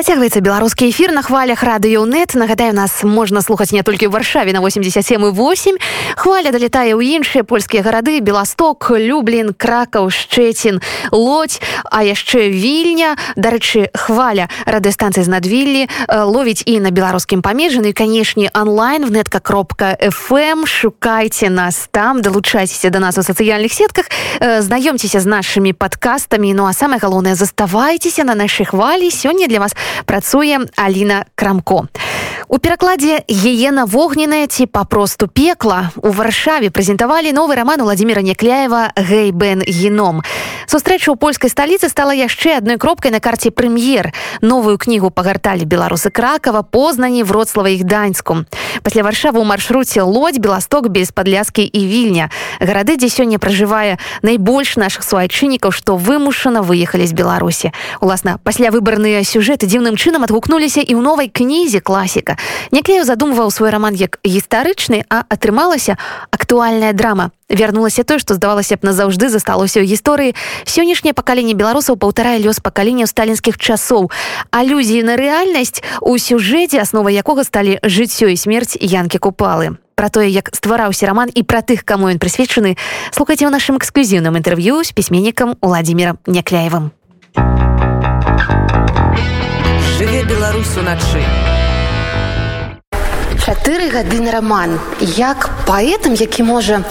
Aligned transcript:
працягваецца 0.00 0.40
беларускі 0.40 0.88
эфір 0.88 1.12
на 1.12 1.20
хвалях 1.20 1.60
радыёнет 1.60 2.32
нагадаю 2.32 2.72
нас 2.72 3.04
можна 3.04 3.44
слухаць 3.44 3.68
не 3.68 3.84
толькі 3.84 4.08
ў 4.08 4.16
варшаве 4.16 4.56
на 4.56 4.64
87 4.64 5.20
8 5.20 5.76
хваля 6.16 6.48
далетае 6.56 6.96
ў 6.96 7.20
іншыя 7.20 7.44
польскія 7.44 7.84
гарады. 7.84 8.24
Беласток 8.24 8.88
люблін 8.96 9.52
кракаў 9.52 10.08
шчецін 10.08 10.80
лодзь 11.12 11.60
а 11.84 12.00
яшчэ 12.00 12.48
вільня. 12.48 13.20
Дарэчы 13.36 13.92
хваля 13.92 14.48
радыёстанцыі 14.64 15.20
з 15.20 15.28
надвіллі 15.28 15.84
ловіць 16.08 16.64
і 16.64 16.80
на 16.80 16.88
беларускім 16.88 17.44
памежжаны 17.44 17.92
канешне 17.92 18.48
онлайн 18.56 19.04
в 19.04 19.12
нетка 19.12 19.36
кропка 19.44 20.00
fm 20.00 20.64
шукайце 20.64 21.52
нас 21.52 21.92
там 21.92 22.24
далучайцеся 22.24 22.88
до 22.88 23.04
нас 23.04 23.20
у 23.20 23.20
сацыяльных 23.20 23.68
сетках 23.68 24.08
знаёмцеся 24.40 25.20
з 25.20 25.28
нашымі 25.28 25.76
падкастамі. 25.76 26.56
Ну 26.56 26.64
а 26.64 26.72
самое 26.72 26.96
галоўнае 26.96 27.36
заставайцеся 27.36 28.24
на 28.24 28.32
нашай 28.32 28.64
хвалі. 28.64 29.12
Сёння 29.12 29.44
для 29.44 29.60
вас 29.60 29.76
працуе 30.04 30.58
Аліна 30.76 31.24
Крамко. 31.34 31.86
У 32.50 32.58
перакладзе 32.58 33.22
гіена 33.30 33.84
вогненая 33.84 34.46
ці 34.50 34.66
папросту 34.66 35.28
пекла 35.30 35.94
у 36.02 36.10
варшаве 36.10 36.74
прэзентавалі 36.74 37.30
новы 37.30 37.54
раман 37.54 37.78
Владзіміра 37.78 38.26
Някляева 38.26 38.90
Гейбен 38.98 39.62
геном. 39.62 40.26
Сустрэча 40.66 41.14
ў 41.14 41.18
польскай 41.18 41.46
сталіцы 41.46 41.86
стала 41.86 42.10
яшчэ 42.10 42.58
адной 42.58 42.74
кропкай 42.74 43.14
на 43.14 43.22
карце 43.22 43.54
прэм'ер. 43.54 44.10
Новую 44.42 44.82
кнігу 44.82 45.14
пагарталі 45.14 45.62
беларусы 45.62 46.10
кракава 46.10 46.66
познані 46.66 47.22
вроцлава 47.22 47.70
іх 47.70 47.86
даньску. 47.86 48.42
Пасля 48.82 49.06
варшавы 49.06 49.38
ў 49.38 49.46
маршруце 49.46 50.02
лодзь 50.02 50.42
беласток 50.42 50.90
без 50.90 51.14
падляскі 51.14 51.62
і 51.62 51.80
вільня. 51.86 52.34
гарады, 52.58 52.98
дзе 52.98 53.14
сёння 53.14 53.38
пражывае 53.38 54.02
найбольш 54.26 54.74
нашых 54.74 55.06
суайчыннікаў, 55.06 55.70
што 55.70 55.94
вымушана 55.94 56.66
выехалі 56.66 57.06
з 57.06 57.14
Беларусі. 57.14 57.70
Уласна 58.02 58.42
пасля 58.42 58.74
выбарныя 58.74 59.22
сюжэты 59.22 59.70
дзіўным 59.70 59.94
чынам 59.94 60.26
адгукнуліся 60.26 60.82
і 60.82 60.98
ў 60.98 61.00
новай 61.02 61.30
кнізе 61.30 61.78
класіка. 61.78 62.39
Няклею 62.70 63.04
задумваў 63.04 63.50
свой 63.50 63.70
раман 63.70 63.94
як 63.94 64.18
гістарычны, 64.24 65.04
а 65.10 65.24
атрымалася 65.28 65.98
актуальная 66.30 66.92
драма. 66.92 67.30
Вярнулася 67.50 68.04
тое, 68.04 68.18
што 68.22 68.34
здавалася 68.34 68.78
б 68.78 68.86
назаўжды 68.86 69.28
засталося 69.28 69.82
ў 69.82 69.90
гісторыі. 69.90 70.36
Сённяшняе 70.64 71.12
пакаленне 71.12 71.58
беларусаў 71.58 71.98
паўтарае 71.98 72.38
лёс 72.38 72.62
пакалення 72.62 73.10
сталінскіх 73.10 73.58
часоў. 73.58 74.10
Алюзіі 74.54 75.02
на 75.02 75.18
рэальнасць 75.18 75.82
у 76.00 76.14
сюжэце, 76.14 76.78
асновай 76.78 77.18
якога 77.18 77.42
сталі 77.42 77.82
жыццё 77.82 78.30
і 78.30 78.36
смерць 78.38 78.78
янкі 78.78 79.18
купалы. 79.18 79.76
Тое, 80.00 80.32
як 80.32 80.48
ствараўся 80.56 81.04
раман 81.06 81.28
і 81.34 81.44
пра 81.44 81.60
тых, 81.60 81.84
каму 81.84 82.08
ён 82.08 82.16
прысвечаны, 82.16 82.80
слухайце 83.12 83.44
ў 83.44 83.52
нашым 83.52 83.76
эксклюзіўным 83.76 84.32
інтэрв'ю 84.40 84.80
з 84.80 84.96
пісьменнікам 84.96 85.60
Уладзімірам 85.60 86.16
Някляевым. 86.24 86.96
Жыве 90.00 90.24
Беларусь 90.24 90.72
уначы 90.80 91.59
чатыры 93.50 93.90
гады 93.90 94.20
на 94.22 94.30
раман. 94.30 94.78
Як 95.00 95.50
паэтам 95.66 96.14
які 96.14 96.42
можа 96.46 96.86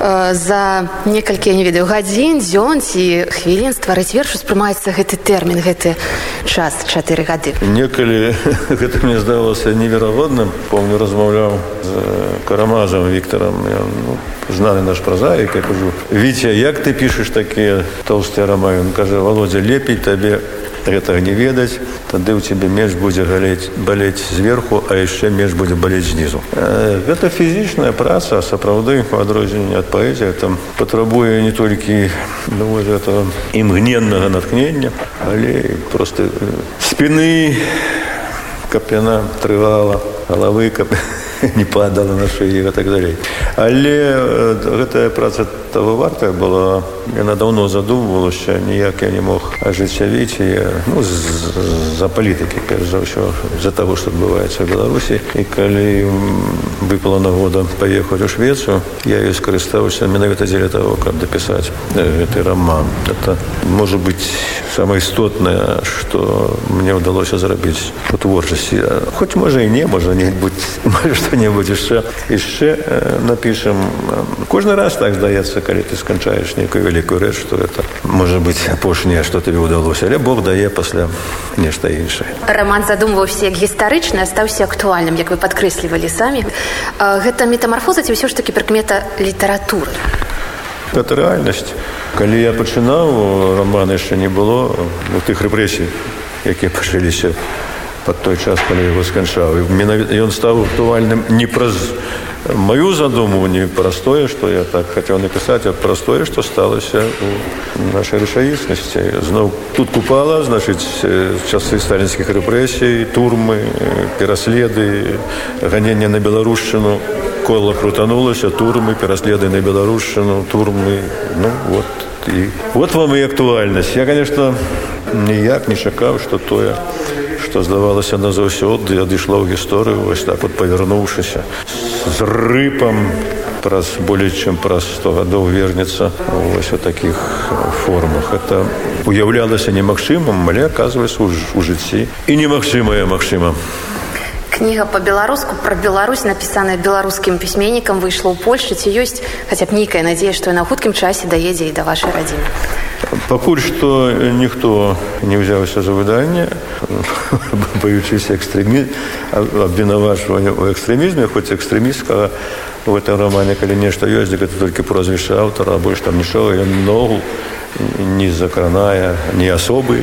э, 0.00 0.32
за 0.32 0.88
некалькі 1.04 1.52
не 1.52 1.64
ведаю 1.68 1.84
гадзін 1.84 2.40
дзён 2.40 2.80
ці 2.80 3.28
хвілін 3.28 3.76
стварыць 3.76 4.16
верш 4.16 4.40
успрымаецца 4.40 4.96
гэты 4.96 5.20
тэрмін 5.20 5.60
гэты 5.60 6.00
час 6.48 6.80
чатыры 6.88 7.28
гады. 7.28 7.54
Некалі 7.60 8.32
гэта 8.80 9.04
мне 9.04 9.20
здалося 9.20 9.76
неверагодным 9.76 10.50
помню 10.72 10.98
размаўляў 10.98 11.60
з 11.84 11.92
карамазам 12.48 13.08
Віктором. 13.12 13.54
Ну, 13.68 14.16
знаны 14.48 14.82
наш 14.82 14.98
празаік 14.98 15.54
я 15.54 15.62
кажу 15.62 15.92
Віця 16.12 16.48
як 16.48 16.80
ты 16.80 16.92
пішаш 16.92 17.30
такія 17.30 17.84
тоўстыя 18.08 18.46
рамаён 18.46 18.92
кажа 18.96 19.20
володя 19.20 19.60
лепей 19.60 19.96
табе 19.96 20.40
гэтага 20.86 21.20
не 21.20 21.34
ведаць 21.36 21.76
тады 22.08 22.32
ў 22.32 22.40
цябе 22.40 22.68
меж 22.68 22.96
будзе 22.96 23.24
галець 23.28 23.68
балець 23.76 24.20
зверху 24.32 24.80
а 24.88 24.96
яшчэ 24.96 25.28
меж 25.30 25.52
будзе 25.52 25.74
балець 25.74 26.08
знізу 26.08 26.40
э, 26.56 27.02
гэта 27.04 27.28
фізічная 27.28 27.92
праца 27.92 28.40
сапраўды 28.42 29.04
па 29.04 29.20
адрозненне 29.20 29.76
ад 29.76 29.92
паэзія 29.92 30.32
там 30.32 30.56
патрабуе 30.78 31.42
не 31.42 31.52
толькі 31.52 32.08
ну, 32.48 32.80
этого 32.80 33.26
імгненнага 33.52 34.28
натхнення 34.28 34.90
але 35.20 35.76
просто 35.92 36.24
спины 36.80 37.56
каб 38.70 38.90
яна 38.92 39.22
трывала 39.42 40.00
галавы 40.28 40.70
каб 40.70 40.88
не 41.56 41.64
падала 41.64 42.14
на 42.14 42.28
шыі 42.28 42.70
так 42.72 42.86
далей 42.86 43.16
але 43.56 43.96
э, 44.14 44.78
гэтая 44.78 45.10
праца 45.10 45.46
того 45.72 45.96
вартая 45.96 46.32
была 46.32 46.82
яна 47.16 47.34
давно 47.34 47.68
задумвалася 47.68 48.58
ніяк 48.66 49.02
я 49.02 49.10
не 49.10 49.20
мог 49.20 49.54
ажыццявіць 49.60 50.40
ну, 50.86 51.02
за 51.98 52.08
палітыкі 52.08 52.60
перш 52.68 52.88
за 52.88 52.98
ўсё 53.04 53.32
за 53.62 53.70
того 53.70 53.96
что 53.96 54.10
адбываецца 54.10 54.64
в 54.64 54.68
беларусі. 54.68 55.20
І 55.34 55.44
калі 55.44 56.08
выпала 56.88 57.18
нагода 57.18 57.64
паехаць 57.80 58.22
у 58.22 58.28
швецию 58.28 58.80
я 59.04 59.18
ее 59.18 59.34
скарыстаўся 59.34 60.06
менавіта 60.06 60.46
дзеля 60.46 60.68
того 60.68 60.96
каб 60.96 61.18
дапісаць 61.18 61.70
гэты 61.94 62.42
роман 62.42 62.86
это 63.08 63.36
может 63.64 64.00
быть 64.00 64.24
самое 64.74 64.98
істотнае 64.98 65.82
что 65.82 66.56
мне 66.70 66.94
ўдалося 66.94 67.38
зрабіць 67.38 67.92
у 68.12 68.16
творчасці. 68.16 68.82
Хоць 69.14 69.36
можа 69.36 69.60
і 69.60 69.70
не 69.70 69.86
можа 69.86 70.14
не-нибудь 70.14 70.52
что-нибудь 71.28 71.68
яшчэ 71.68 72.04
яшчэ 72.28 73.20
напишем. 73.20 73.76
Кожны 74.48 74.74
раз 74.74 74.96
так 74.96 75.14
здаецца 75.14 75.60
калі 75.60 75.84
ты 75.84 75.96
сканчаеш 75.96 76.56
нейкую 76.56 76.84
вялікую 76.84 77.20
рэч 77.20 77.36
что 77.36 77.56
это 77.56 77.84
можа 78.02 78.40
быть 78.40 78.68
апошняе 78.72 79.22
что 79.22 79.40
тебе 79.40 79.60
ўдалося 79.60 80.06
але 80.06 80.18
бог 80.18 80.42
дае 80.42 80.70
пасля 80.70 81.08
нешта 81.56 81.88
іншае 81.92 82.32
роман 82.48 82.84
задумваўся 82.88 83.52
як 83.52 83.60
гістарычны 83.60 84.24
астаўся 84.24 84.64
актуальным 84.64 85.20
як 85.20 85.30
вы 85.30 85.36
падкрэслівалі 85.36 86.08
самі. 86.08 86.46
Гэта 86.98 87.44
метамарфоза 87.44 88.02
ці 88.02 88.16
ўсё 88.16 88.28
ж 88.28 88.32
таки 88.32 88.52
прыкмета 88.52 89.04
літаратуры? 89.20 89.92
Это 90.96 91.12
рэальнасць 91.12 91.76
калі 92.16 92.40
я 92.40 92.56
пачынаў 92.56 93.60
роман 93.60 93.92
яшчэ 93.92 94.16
не 94.16 94.32
было 94.32 94.72
у 95.12 95.20
тых 95.28 95.44
рэпрэсій 95.44 95.92
якія 96.48 96.72
пачаліся 96.72 97.36
под 98.08 98.22
той 98.22 98.36
час 98.40 98.56
калі 98.64 98.88
яго 98.88 99.02
сканчаў 99.04 99.68
менавіта 99.68 100.16
ён 100.16 100.32
стаў 100.32 100.62
актуальным 100.64 101.28
не 101.28 101.44
праз 101.44 101.76
мою 102.56 102.94
задуму 102.96 103.44
не 103.52 103.66
простое 103.68 104.28
что 104.32 104.48
я 104.48 104.64
так 104.64 104.88
хотел 104.88 105.18
написать 105.18 105.66
а 105.66 105.74
простое 105.74 106.24
что 106.24 106.40
сталося 106.40 107.04
у 107.76 107.92
нашей 107.92 108.24
рэчаіснасці 108.24 109.20
зноў 109.28 109.52
тут 109.76 109.92
купала 109.92 110.40
значыць 110.40 111.04
часы 111.52 111.76
сталінскіх 111.76 112.32
рэпрэсій 112.32 113.04
турмы 113.12 113.60
пераследы 114.18 115.20
ганення 115.60 116.08
на 116.08 116.16
беларушчыну 116.18 116.96
кола 117.44 117.74
крутанулася 117.74 118.48
турмы 118.48 118.94
пераследы 118.94 119.52
на 119.52 119.60
беларушчыну 119.60 120.46
турмы 120.48 121.04
ну 121.36 121.52
вот 121.68 121.84
і 122.32 122.48
вот 122.72 122.94
вам 122.94 123.16
і 123.16 123.22
актуальнасць 123.28 123.96
я 123.96 124.06
конечно 124.06 124.54
ніяк 125.12 125.68
не 125.68 125.76
чакаў 125.76 126.16
что 126.18 126.38
тое 126.38 126.72
што 127.48 127.62
здавалася 127.64 128.20
назаўсёды 128.20 129.00
адышла 129.00 129.40
ў 129.40 129.56
гісторыю 129.56 130.04
вось 130.04 130.28
так 130.28 130.44
вот 130.44 130.52
павярнуўшыся 130.52 131.40
з 132.04 132.18
рыпам 132.28 133.08
праз 133.64 133.96
болей 134.04 134.28
чым 134.28 134.60
праз 134.60 134.84
100 135.00 135.12
гадоў 135.16 135.48
вернецца 135.48 136.12
вось 136.28 136.72
у 136.76 136.78
такіх 136.78 137.16
формах. 137.86 138.36
Это 138.36 138.68
уяўлялася 139.08 139.72
немагчымым 139.72 140.44
але 140.44 140.68
аказваецца 140.68 141.24
у 141.56 141.62
жыцці 141.64 142.04
і 142.04 142.36
немагчымае 142.36 143.08
магчыма 143.08 143.56
кніга 144.52 144.84
по-беларуску 144.84 145.56
про 145.64 145.72
Беларусь 145.72 146.28
напісаная 146.28 146.76
беларускім 146.76 147.40
пісьменнікам 147.40 148.04
выйшла 148.04 148.36
ў 148.36 148.44
Польшы 148.44 148.76
ці 148.76 148.92
ёсць 148.92 149.24
хаця 149.48 149.64
б 149.64 149.72
нейкая 149.72 150.04
надзея 150.04 150.36
што 150.36 150.52
на 150.52 150.68
хуткім 150.68 150.92
часе 150.92 151.32
даедзе 151.32 151.72
і 151.72 151.72
да 151.72 151.88
вашай 151.88 152.12
радзімы 152.12 152.44
пакуль 153.28 153.60
што 153.60 154.12
ніхто 154.12 154.96
не 155.22 155.40
ўзяўся 155.40 155.82
за 155.82 155.92
выданне 155.96 156.48
баючыся 157.82 158.36
экстрэмі 158.36 158.84
абвінавачвання 159.32 160.52
ў 160.52 160.76
экстрэмізме 160.76 161.28
хоць 161.32 161.48
экстрэміскага 161.52 162.28
в 162.84 162.94
этом 162.96 163.20
романе 163.20 163.56
калі 163.56 163.76
нешта 163.80 164.08
ёсць 164.08 164.32
гэта 164.32 164.52
толькі 164.60 164.84
прозвішча 164.84 165.40
аўтара 165.40 165.78
больш 165.80 166.04
там 166.04 166.20
нічога 166.20 166.60
ён 166.64 166.84
ногу 166.84 167.20
не 167.98 168.30
закраная 168.30 169.16
не 169.36 169.48
асобы 169.48 170.00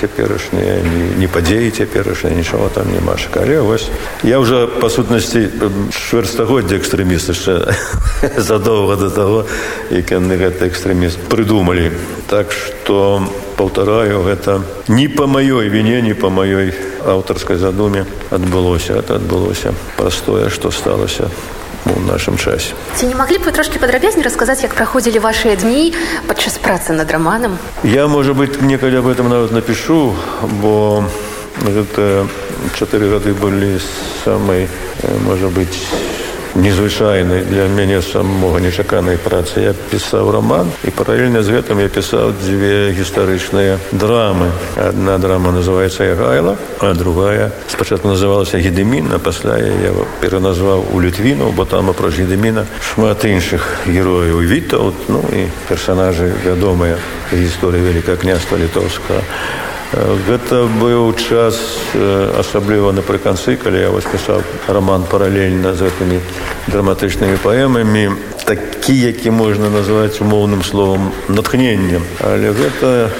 цяперашнія 0.00 0.82
не, 0.82 1.02
не 1.18 1.28
падзеі 1.28 1.70
цяперашнія 1.70 2.36
нічого 2.36 2.68
там 2.68 2.92
няма 2.92 3.16
але 3.34 3.60
вось 3.60 3.88
я 4.24 4.38
уже 4.38 4.66
па 4.66 4.90
сутнасці 4.90 5.48
чвэрстагоддзя 5.90 6.76
экстрэміст 6.76 7.32
яшчэ 7.32 7.72
задоўга 8.48 8.96
до 8.96 9.10
того 9.10 9.46
як 9.90 10.10
яны 10.10 10.36
гэты 10.36 10.68
экстрэміст 10.70 11.28
прыдумалі. 11.30 11.92
Так 12.28 12.52
что 12.52 13.22
паўтараю 13.56 14.22
гэта 14.22 14.62
не 14.88 15.08
по 15.08 15.26
маёй 15.26 15.68
віне 15.68 16.02
не 16.02 16.14
по 16.14 16.30
маёй 16.30 16.74
аўтарскай 17.04 17.56
задуме 17.56 18.06
адбылося. 18.30 18.98
Это 18.98 19.16
адбылося 19.16 19.74
простое 19.96 20.48
что 20.50 20.70
сталося 20.70 21.30
у 21.86 22.00
нашым 22.00 22.36
часе. 22.36 22.74
Ці 22.96 23.06
не 23.06 23.14
маглі 23.14 23.38
б 23.38 23.46
вы 23.46 23.52
трошки 23.52 23.78
падрабязней 23.78 24.24
расказаць 24.24 24.62
як 24.62 24.74
праходзілі 24.74 25.18
вашыя 25.22 25.56
дні 25.56 25.94
падчас 26.26 26.58
працы 26.58 26.92
над 26.92 27.10
раманам 27.10 27.58
я 27.84 28.06
можа 28.06 28.34
быть 28.34 28.60
некалі 28.62 28.98
об 28.98 29.06
этом 29.06 29.28
нават 29.28 29.52
напишу 29.52 30.14
бо 30.62 31.04
гэта 31.62 32.26
чатыры 32.78 33.08
гады 33.10 33.34
былі 33.34 33.78
самай 34.24 34.68
можа 35.24 35.48
быть 35.48 35.78
незвычайнай 36.56 37.44
для 37.44 37.68
мяне 37.68 38.02
самога 38.02 38.60
нечаканай 38.60 39.18
працы. 39.18 39.60
Я 39.60 39.72
пісаў 39.72 40.30
роман 40.30 40.70
і 40.84 40.90
паралельна 40.90 41.42
з 41.42 41.52
гэтым 41.52 41.80
я 41.80 41.88
пісаў 41.88 42.32
дзве 42.40 42.92
гістарычныя 42.96 43.78
драмы. 43.92 44.50
Одна 44.76 45.18
драма 45.18 45.52
называется 45.52 46.04
ягайла 46.04 46.56
а 46.80 46.94
другая 46.94 47.52
спачатку 47.68 48.08
называлася 48.08 48.58
гедемін 48.58 49.12
а 49.12 49.18
пасля 49.18 49.58
я 49.58 49.92
пераназваў 50.20 50.84
у 50.92 51.00
літвіну 51.00 51.52
бо 51.52 51.64
там 51.64 51.90
апроч 51.90 52.16
гедеміна 52.18 52.66
шмат 52.80 53.24
іншых 53.24 53.86
герояў 53.86 54.40
вітаў. 54.40 54.94
Ну 55.08 55.22
і 55.32 55.46
персонажы 55.68 56.32
вядомыя 56.44 56.96
гісторыі 57.32 57.82
вялікае 57.82 58.16
княства 58.16 58.56
літоўска 58.58 59.22
Гэта 59.94 60.66
быў 60.80 61.14
час 61.14 61.62
асабліва 62.38 62.90
напрыканцы, 62.90 63.54
калі 63.54 63.78
я 63.78 63.90
вось 63.94 64.08
пісаў 64.10 64.42
роман 64.66 65.06
паралельна 65.06 65.74
з 65.78 65.86
гэтымі 65.86 66.18
драматычнымі 66.66 67.38
паэмамі, 67.38 68.10
такі, 68.42 68.94
які 68.98 69.30
можна 69.30 69.70
назваць 69.70 70.18
умоўным 70.18 70.66
словам 70.66 71.12
натхненнем. 71.28 72.02
Але 72.18 72.50
гэта 72.50 73.10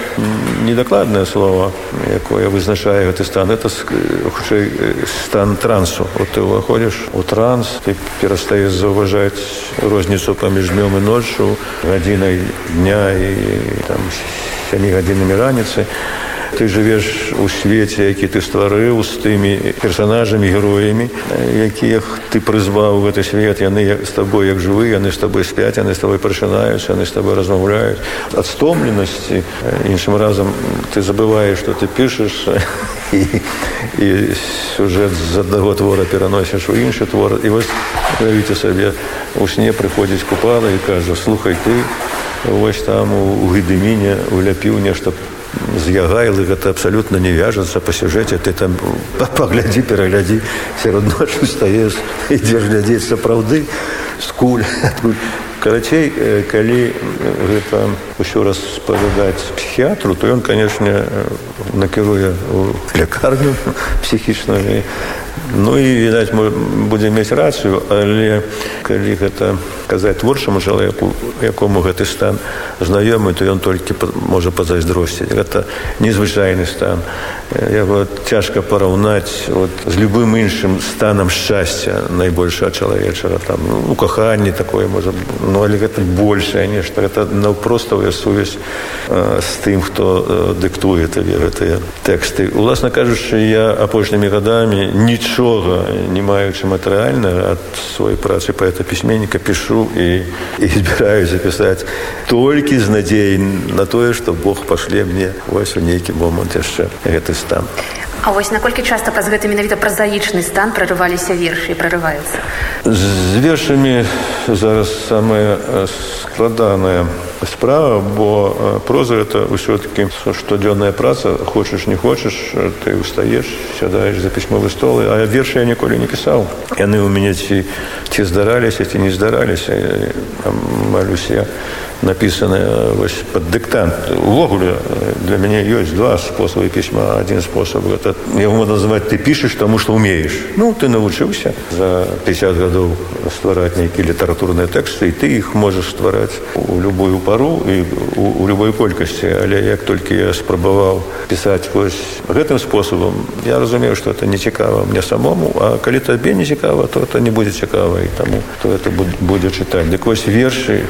недакладнае 0.66 1.22
слово, 1.26 1.70
якое 2.10 2.50
вызначае 2.50 3.06
гэты 3.06 3.22
стан. 3.22 3.50
Это 3.50 3.70
хутчэй 3.70 5.06
стан 5.06 5.54
трансу. 5.56 6.10
Вот 6.18 6.34
ты 6.34 6.42
ўваходзіш 6.42 7.14
у 7.14 7.22
транс, 7.22 7.78
ты 7.86 7.94
перастаеш 8.20 8.74
заўважаць 8.74 9.38
розніцу 9.82 10.34
паміж 10.34 10.74
днём 10.74 10.98
і 10.98 11.02
ноччу, 11.06 11.54
гадзінай 11.86 12.42
дня 12.74 13.14
і 13.14 13.30
там 13.86 14.02
сямі 14.70 14.90
гадзінамі 14.90 15.34
раніцы 15.34 15.86
ты 16.54 16.68
жывеш 16.68 17.32
у 17.38 17.48
свеце 17.48 18.08
які 18.14 18.26
ты 18.30 18.40
стварыў 18.40 19.02
з 19.02 19.18
тымі 19.18 19.52
персонажамі 19.82 20.46
героямі 20.46 21.10
якіх 21.58 22.06
ты 22.30 22.40
прызваў 22.40 23.02
гэты 23.02 23.24
свет. 23.26 23.60
Яны 23.60 24.04
з 24.04 24.10
табой 24.14 24.48
як 24.48 24.60
жывы 24.60 24.94
яны 24.94 25.10
з 25.10 25.18
табой 25.18 25.44
спяць 25.44 25.76
яны 25.76 25.94
з 25.94 25.98
табой 25.98 26.18
прачынаюць 26.18 26.86
яны 26.88 27.06
з 27.06 27.10
табой 27.10 27.34
размаўляюць. 27.34 27.98
Ад 28.32 28.46
стомленасці 28.46 29.42
іншым 29.90 30.16
разам 30.16 30.52
ты 30.94 31.02
забываеш 31.02 31.58
што 31.58 31.74
ты 31.74 31.86
пішаш 31.86 32.48
і, 33.12 33.22
і 33.98 34.08
сюжэт 34.76 35.12
з 35.12 35.42
аднаго 35.42 35.74
твора 35.74 36.04
пераносіш 36.04 36.68
у 36.68 36.74
іншы 36.76 37.06
твор. 37.06 37.40
І 37.44 37.48
вось 37.48 37.68
уявіце 38.20 38.54
сабе 38.54 38.92
у 39.36 39.48
сне 39.48 39.72
прыходзіць 39.72 40.24
купала 40.28 40.70
і 40.70 40.78
кажа 40.86 41.16
слухай 41.16 41.56
ты 41.64 41.74
вось 42.50 42.82
там 42.82 43.12
у 43.12 43.50
гідыміне 43.52 44.16
уляпіў 44.32 44.78
нешта 44.78 45.12
з 45.76 45.90
ягайлы 45.90 46.44
гэта 46.44 46.70
абсалютна 46.70 47.16
не 47.16 47.32
вяжацца 47.32 47.80
па 47.80 47.92
сюжэце. 47.92 48.38
Ты 48.38 48.52
там 48.52 48.76
паглядзі 49.18 49.82
пераглядзі. 49.82 50.40
Сярод 50.82 51.04
ночу 51.06 51.46
стаеш 51.46 51.96
ідзеш 52.30 52.62
глядзець 52.68 53.08
сапраўды 53.08 53.64
скуль. 54.20 54.64
Карацей 55.66 56.12
калі 56.46 56.94
гэта 57.50 57.88
ўсё 58.22 58.44
распавядаць 58.46 59.50
псіхіатру 59.56 60.14
то 60.14 60.28
ён 60.30 60.44
канешне 60.44 61.02
накіруе 61.74 62.36
лякарню 62.94 63.56
псіхічную 64.04 64.84
Ну 65.54 65.78
і 65.78 65.88
відаць 66.08 66.32
мы 66.32 66.50
будзем 66.90 67.14
мець 67.14 67.30
рацыю, 67.30 67.82
але 67.90 68.42
калі 68.82 69.14
гэта 69.14 69.56
казаць 69.86 70.18
творчаму 70.18 70.60
чалавеку, 70.60 71.14
якому 71.40 71.80
гэты 71.80 72.04
стан 72.04 72.38
знаёмы, 72.80 73.34
то 73.34 73.44
ён 73.44 73.60
толькі 73.62 73.94
можа 74.26 74.50
пазайздросціць. 74.50 75.30
Гэта 75.30 75.64
незвычайны 76.00 76.66
стан. 76.66 76.98
Яго 77.70 78.06
цяжка 78.26 78.62
параўнаць 78.62 79.46
вот, 79.48 79.70
з 79.86 79.94
любым 79.96 80.34
іншым 80.34 80.80
станам 80.82 81.30
шчасця 81.30 82.10
найбольшага 82.10 82.74
чалавечага 82.74 83.38
там 83.38 83.60
ну, 83.62 83.92
у 83.92 83.94
каханні 83.94 84.50
такое 84.50 84.88
можа 84.88 85.14
ну, 85.46 85.62
але 85.62 85.78
гэта 85.78 86.00
большее 86.02 86.66
нешта 86.66 87.06
гэта 87.06 87.24
наўпроставая 87.30 88.10
сувязь 88.10 88.58
э, 89.08 89.38
з 89.38 89.50
тым, 89.62 89.80
хто 89.80 90.26
э, 90.26 90.54
дыктуе 90.58 91.06
табе 91.06 91.38
гэтыя 91.38 91.78
тэксты. 92.02 92.50
Уласна 92.50 92.90
кажучы, 92.90 93.38
я 93.38 93.70
апошнімі 93.70 94.26
гадамі 94.26 94.90
нічого 94.94 95.25
нічога 95.26 95.90
не 96.14 96.22
маючы 96.22 96.70
матэрыяльна 96.70 97.58
ад 97.58 97.62
сваёй 97.74 98.14
працы 98.14 98.54
паэта 98.54 98.86
пісьменніка 98.86 99.38
пішу 99.42 99.90
і, 99.96 100.22
і 100.62 100.66
збіраю 100.68 101.26
запісаць 101.26 101.82
толькі 102.30 102.78
з 102.78 102.88
надзей 102.88 103.38
на 103.74 103.86
тое 103.86 104.14
што 104.14 104.32
Бог 104.32 104.62
пашле 104.70 105.04
мне 105.04 105.34
вось 105.50 105.76
у 105.76 105.82
нейкі 105.82 106.14
момант 106.14 106.54
яшчэ 106.54 106.86
гэты 107.04 107.34
стан. 107.34 107.66
А 108.22 108.30
вось 108.30 108.50
наколькі 108.50 108.82
часта 108.82 109.10
праз 109.10 109.26
гэты 109.26 109.50
менавіта 109.50 109.76
празаічны 109.76 110.42
стан 110.46 110.70
прарываліся 110.70 111.34
вершы 111.34 111.74
і 111.74 111.78
прарываюцца? 111.78 112.38
З 112.86 113.42
вершамі 113.42 114.06
зараз 114.46 114.90
самая 115.10 115.58
складаная 116.22 117.06
справа 117.44 118.00
бо 118.00 118.80
проза 118.86 119.16
это 119.16 119.44
ўсё-таки 119.44 120.08
штодзённая 120.32 120.92
праца 120.92 121.36
хочаш 121.36 121.86
не 121.86 121.96
хочаш 121.96 122.54
ты 122.84 122.96
устаеш 122.96 123.46
сядаеш 123.80 124.20
за 124.20 124.30
пісьмовы 124.30 124.70
столы 124.70 125.04
а 125.08 125.26
вершы 125.26 125.58
я 125.58 125.64
ніколі 125.64 125.98
не 125.98 126.06
пісаў 126.06 126.46
яны 126.78 127.02
ў 127.02 127.08
мяне 127.08 127.34
ці 127.34 127.64
ці 128.08 128.24
здараліся 128.24 128.84
ці 128.84 128.98
не 128.98 129.10
здараліся 129.10 129.72
малюся 130.90 131.34
я 131.34 131.46
написаны 132.02 132.92
вось 132.94 133.24
под 133.32 133.50
дыктант 133.50 134.10
увогуле 134.10 134.76
для 135.26 135.38
мяне 135.38 135.64
ёсць 135.64 135.94
два 135.94 136.18
спосабы 136.18 136.68
пісьма 136.68 137.16
один 137.16 137.40
спосаб 137.40 137.86
это 137.88 138.14
его 138.36 138.64
называть 138.64 139.08
ты 139.08 139.18
пішаш 139.18 139.54
тому 139.54 139.78
что 139.78 139.94
умеешь 139.94 140.36
ну 140.56 140.74
ты 140.74 140.88
навучыўся 140.88 141.54
за 141.70 142.06
50 142.24 142.56
гадоў 142.56 142.96
ствараць 143.32 143.76
нейкія 143.76 144.12
літаратурныя 144.12 144.68
тэксты 144.68 145.08
і 145.08 145.12
ты 145.12 145.26
іх 145.38 145.54
можаш 145.54 145.90
ствараць 145.90 146.36
у 146.54 146.80
любую 146.80 147.18
пару 147.26 147.60
і 147.66 147.82
у, 148.16 148.46
любой 148.48 148.72
колькасці. 148.72 149.26
Але 149.42 149.60
як 149.74 149.82
толькі 149.82 150.14
я 150.14 150.30
спрабаваў 150.30 151.02
пісаць 151.26 151.66
вось 151.74 152.22
гэтым 152.30 152.58
спосабам 152.62 153.26
я 153.46 153.58
разумею 153.58 153.96
что 153.96 154.10
это 154.10 154.26
не 154.26 154.38
цікава 154.38 154.86
мне 154.86 155.02
самому 155.02 155.50
а 155.60 155.76
калі 155.82 156.00
табе 156.00 156.34
не 156.34 156.46
цікава 156.46 156.86
то 156.86 157.00
это 157.00 157.20
не 157.20 157.30
будзе 157.30 157.50
цікава 157.50 158.00
і 158.00 158.08
таму 158.16 158.42
то 158.62 158.70
это 158.70 158.90
будзе 159.20 159.50
чытаць 159.50 159.90
дык 159.90 160.06
вось 160.06 160.26
вершы 160.26 160.86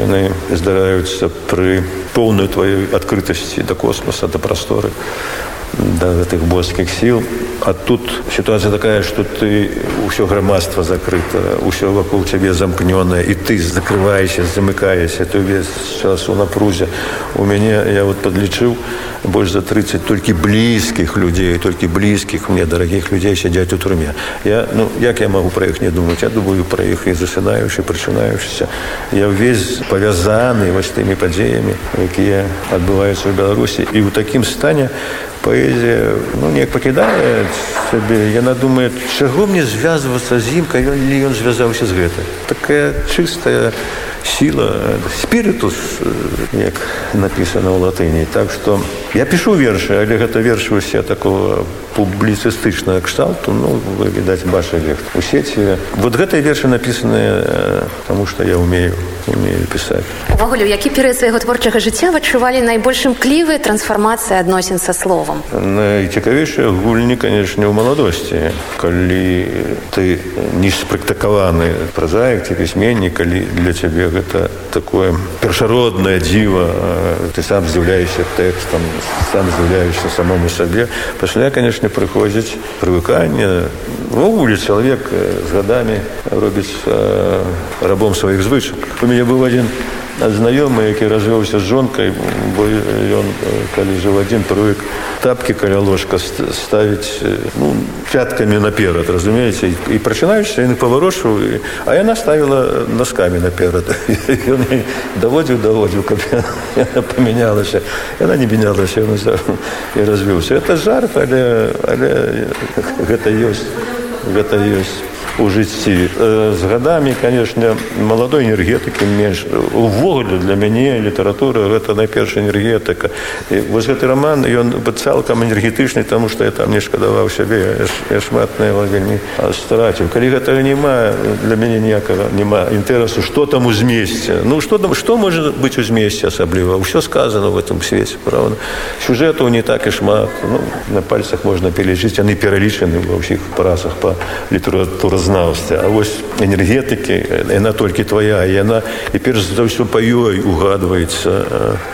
яны 0.00 0.32
здараюцца 0.50 1.28
пры 1.48 1.84
поўную 2.14 2.48
тваёй 2.48 2.88
адкрытасці 2.92 3.62
да 3.68 3.74
космоса 3.74 4.28
да 4.28 4.38
прасторы 4.38 4.90
да 5.78 6.12
гэтых 6.20 6.44
боскіх 6.44 6.90
сіл. 6.90 7.22
А 7.64 7.72
тут 7.72 8.00
сітуацыя 8.34 8.72
такая 8.74 9.02
што 9.06 9.22
ты 9.22 9.70
ўсё 10.02 10.26
грамадства 10.26 10.82
закрыта 10.82 11.62
ўсё 11.62 11.94
вакол 11.94 12.26
цябе 12.26 12.50
замкнёнае 12.50 13.22
і 13.22 13.34
ты 13.38 13.54
закрываешся 13.54 14.42
замыкаешся 14.42 15.24
ты 15.24 15.38
ўвесь 15.38 15.70
час 16.02 16.26
у 16.28 16.34
напрузе 16.34 16.88
у 17.38 17.46
мяне 17.46 17.78
я 17.94 18.02
вот 18.02 18.18
падлічыў 18.18 18.74
больш 19.30 19.54
за 19.54 19.62
30 19.62 20.02
толькі 20.02 20.34
блізкіх 20.34 21.14
людзей 21.16 21.58
толькі 21.62 21.86
блізкіх 21.86 22.50
мне 22.50 22.66
дарагіх 22.66 23.12
людзей 23.12 23.38
сядзяць 23.38 23.72
у 23.72 23.78
турме 23.78 24.10
я 24.44 24.66
ну 24.74 24.90
як 24.98 25.20
я 25.22 25.28
магу 25.28 25.54
пра 25.54 25.70
іх 25.70 25.80
не 25.80 25.94
думаць? 25.94 26.22
Я 26.22 26.34
думаю 26.34 26.64
пра 26.64 26.82
іх 26.82 27.06
і 27.06 27.14
засынаючы 27.14 27.86
прычынаючыся 27.86 28.66
я 29.12 29.30
ўвесь 29.30 29.86
павязаны 29.86 30.74
вось 30.74 30.90
тымі 30.90 31.14
падзеямі 31.14 31.78
якія 31.94 32.42
адбываюцца 32.74 33.30
ў 33.30 33.38
беларусі. 33.38 33.86
І 33.86 34.02
ў 34.02 34.10
такім 34.10 34.42
стане 34.42 34.90
паэзія 35.42 36.14
ну 36.40 36.50
неяк 36.54 36.70
пакідае 36.70 37.44
сабе 37.90 38.30
яна 38.32 38.54
думае 38.54 38.90
чаго 39.18 39.46
мне 39.46 39.66
звязвацца 39.66 40.38
з 40.38 40.62
ім 40.62 40.70
калі 40.70 40.94
ён 41.28 41.34
звязаўся 41.34 41.86
з 41.86 41.92
гэтай 41.98 42.26
такая 42.46 42.94
чыстая 43.10 43.74
сила 44.24 44.98
спірытус 45.22 45.74
як 46.52 46.78
написано 47.14 47.74
ў 47.74 47.78
латыні 47.82 48.26
так 48.32 48.50
что 48.52 48.80
я 49.14 49.26
пишу 49.26 49.54
вершы 49.54 49.98
але 49.98 50.16
гэта 50.16 50.38
вершы 50.38 50.78
усе 50.78 51.02
такого 51.02 51.66
публіцыстычнага 51.96 53.02
кшталту 53.02 53.52
ну 53.52 53.78
відаць 53.98 54.46
бачылі 54.46 54.96
у 55.14 55.22
сеці 55.22 55.76
вот 55.98 56.16
гэтыя 56.16 56.40
вершы 56.40 56.68
напісаныя 56.70 57.84
тому 58.06 58.26
что 58.26 58.44
я 58.44 58.56
умею 58.56 58.94
умею 59.28 59.66
пісаць 59.70 60.04
увогуле 60.34 60.66
які 60.68 60.90
перыяд 60.90 61.18
свайго 61.18 61.38
творчага 61.38 61.78
жыцця 61.78 62.10
адчувалі 62.10 62.62
найбольш 62.66 63.06
імклівыя 63.06 63.58
трансфармацыі 63.62 64.38
адносін 64.40 64.78
са 64.82 64.92
словам 64.92 65.42
найцікавейшыя 65.52 66.72
гульні 66.72 67.16
канешне 67.16 67.66
ў 67.66 67.72
маладосці 67.72 68.50
калі 68.82 69.46
ты 69.94 70.18
не 70.58 70.70
спрактыкаваны 70.70 71.92
празаек 71.94 72.46
ці 72.46 72.58
пісьменнік 72.58 73.14
калі 73.14 73.46
для 73.62 73.72
цябе 73.72 74.08
гэта 74.10 74.50
такое 74.74 75.14
першароднае 75.40 76.18
дзіва 76.18 76.66
ты 77.36 77.42
сам 77.42 77.68
здзіўляешся 77.68 78.26
тэкстам 78.36 78.82
сам 79.30 79.46
здзіўляешся 79.46 80.10
самому 80.16 80.48
сабе 80.48 80.88
пасля 81.20 81.50
конечно 81.50 81.88
прыходзіць 81.88 82.58
прывыканне 82.80 83.68
увогуле 84.12 84.56
чалавек 84.56 85.08
з 85.08 85.50
гадамі 85.52 85.98
робіць 86.30 86.74
рабом 87.80 88.14
сваіх 88.14 88.42
звычак 88.42 88.76
у 89.02 89.06
мяне 89.12 89.24
быў 89.28 89.44
адзін 89.44 89.66
знаёмы 90.20 90.88
які 90.88 91.08
развёўся 91.12 91.58
з 91.60 91.68
жонкай 91.68 92.12
бо 92.56 92.64
ён 92.64 93.26
калі 93.76 93.96
жыў 94.00 94.20
адзін 94.24 94.44
прывык 94.48 94.80
тапкі 95.20 95.52
каля 95.52 95.80
ложка 95.84 96.16
ставіць 96.16 97.20
ну, 97.60 97.76
пяткамі 98.08 98.56
наперад 98.64 99.10
разумееце 99.12 99.68
і 99.68 99.98
прачынаючыся 100.00 100.64
яны 100.64 100.80
паварошваў 100.80 101.60
а 101.84 101.92
яна 101.92 102.16
ставіла 102.16 102.88
носкамі 102.88 103.44
наперад 103.44 103.92
ён 104.48 104.64
даводзіў 105.24 105.60
даводзіў 105.60 106.08
каб 106.08 106.24
памянялася 107.12 107.84
яна 108.16 108.36
не 108.40 108.48
менялася 108.48 109.04
і 109.04 110.04
развіўся 110.08 110.56
это 110.56 110.76
жарт 110.76 111.20
але 111.20 111.68
але 111.84 112.08
гэта 113.04 113.28
ёсць 113.28 113.68
гэта 114.32 114.56
ёсць 114.56 115.11
у 115.38 115.48
жыцці 115.48 116.08
з 116.52 116.62
гадамі 116.68 117.14
канешне 117.20 117.72
маладой 118.00 118.44
энергетыкі 118.44 119.06
менш. 119.06 119.46
Увогуле 119.72 120.38
для 120.38 120.56
мяне 120.56 121.00
літаратура 121.00 121.68
гэта 121.72 121.94
найперш 121.94 122.36
энергетыка. 122.36 123.08
І 123.50 123.64
вось 123.72 123.88
гэты 123.88 124.06
роман 124.06 124.44
ён 124.44 124.76
бы 124.84 124.92
цалкам 124.92 125.42
энергетычны 125.44 126.04
таму 126.04 126.28
што 126.28 126.44
я 126.44 126.50
там 126.50 126.70
не 126.70 126.80
шкадаваў 126.80 127.30
сябе 127.30 127.88
я 128.10 128.20
шмат 128.20 128.58
на 128.58 128.68
его 128.68 128.84
вельмі 128.84 129.18
страціў. 129.52 130.12
Калі 130.12 130.36
гэтага 130.36 130.60
няма 130.60 131.16
для 131.44 131.56
мяне 131.56 131.80
ніякага 131.80 132.28
няма 132.36 132.68
інтэрасу 132.68 133.22
што 133.22 133.46
там 133.46 133.66
у 133.66 133.72
змесце. 133.72 134.42
Ну 134.44 134.60
што 134.60 134.78
там 134.78 134.94
што 134.94 135.16
можа 135.16 135.52
быць 135.52 135.78
у 135.78 135.82
змесце 135.82 136.28
асабліва? 136.28 136.76
Ўсё 136.76 137.00
сказано 137.00 137.50
в 137.50 137.56
этом 137.56 137.80
свеце 137.80 138.20
правда? 138.24 138.56
Сюжэтаў 139.06 139.48
не 139.48 139.62
так 139.62 139.86
і 139.86 139.90
шмат. 139.90 140.28
Ну, 140.44 140.60
на 140.92 141.00
пальцах 141.00 141.44
можна 141.44 141.70
пералічыць 141.70 142.18
яны 142.20 142.36
пералічаны 142.36 143.00
ва 143.08 143.16
ўсіх 143.16 143.40
працах 143.56 143.96
по 143.96 144.14
літаратуры 144.50 145.21
знаўся. 145.22 145.78
А 145.78 145.88
вось 145.88 146.18
энергетыкі 146.42 147.46
яна 147.54 147.72
толькі 147.72 148.04
твоя 148.04 148.42
яна 148.44 148.82
і 149.14 149.18
перш 149.22 149.54
за 149.54 149.62
ўсё 149.62 149.86
па 149.86 150.02
ёй 150.02 150.42
угадваецца 150.42 151.30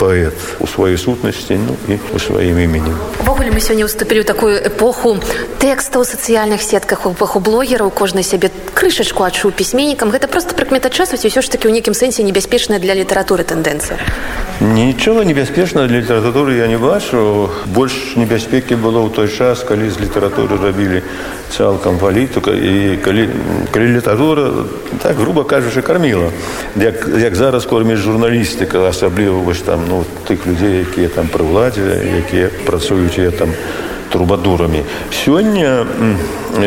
паэт 0.01 0.37
у 0.61 0.67
сваёй 0.67 0.97
сутнасці 0.97 1.61
ну 1.61 1.77
і 1.93 2.01
у 2.17 2.19
сваім 2.19 2.57
імені 2.57 2.93
увогуле 3.21 3.53
мы 3.53 3.61
сёння 3.61 3.85
уступілі 3.85 4.25
ў 4.25 4.27
такую 4.27 4.57
эпоху 4.57 5.21
тэкста 5.61 6.01
ў 6.01 6.05
сацыяльных 6.09 6.63
сетках 6.63 7.05
у 7.05 7.13
эпоху 7.13 7.41
блогераў 7.45 7.91
кожны 7.91 8.23
сябе 8.23 8.51
крышачку 8.79 9.27
адчуў 9.27 9.51
пісьменнікам. 9.51 10.15
Гэта 10.15 10.31
просто 10.31 10.55
прыкмета 10.55 10.87
часу 10.91 11.19
ці 11.19 11.27
ўсё 11.27 11.43
ж 11.43 11.51
такі 11.51 11.67
ў 11.67 11.75
нейкім 11.75 11.99
сэнсе 11.99 12.23
небяспечная 12.23 12.79
для 12.79 12.95
літаратуры 12.95 13.43
тэндэнцыя? 13.43 13.99
Нічога 14.63 15.27
небяспечна 15.27 15.91
для 15.91 15.99
літаратуры 15.99 16.55
я 16.55 16.71
не 16.71 16.79
бачу. 16.79 17.51
Больш 17.67 18.15
небяспекі 18.15 18.79
было 18.79 19.03
ў 19.03 19.11
той 19.11 19.27
час 19.27 19.67
калі 19.67 19.91
з 19.91 19.99
літаратуры 19.99 20.63
рабілі 20.63 21.03
цалкам 21.51 21.99
палітыка 21.99 22.55
і 22.55 23.03
калі, 23.03 23.18
калі 23.71 23.97
літаратура 23.97 24.51
так 25.03 25.17
грубо 25.17 25.45
кажучы 25.45 25.83
карміла 25.83 26.31
як, 26.77 27.09
як 27.19 27.35
зараз 27.35 27.67
корміць 27.67 27.99
журналістыка 27.99 28.89
асабліва 28.89 29.39
вось 29.39 29.63
там 29.63 29.81
ну 29.89 30.05
тых 30.29 30.47
людзей 30.47 30.87
якія 30.87 31.09
там 31.09 31.29
пры 31.29 31.45
ўладзе 31.45 32.03
якія 32.27 32.51
працуюць 32.67 33.19
я 33.19 33.31
там 33.31 33.51
трубадурамі 34.09 34.83
сёння 35.11 35.87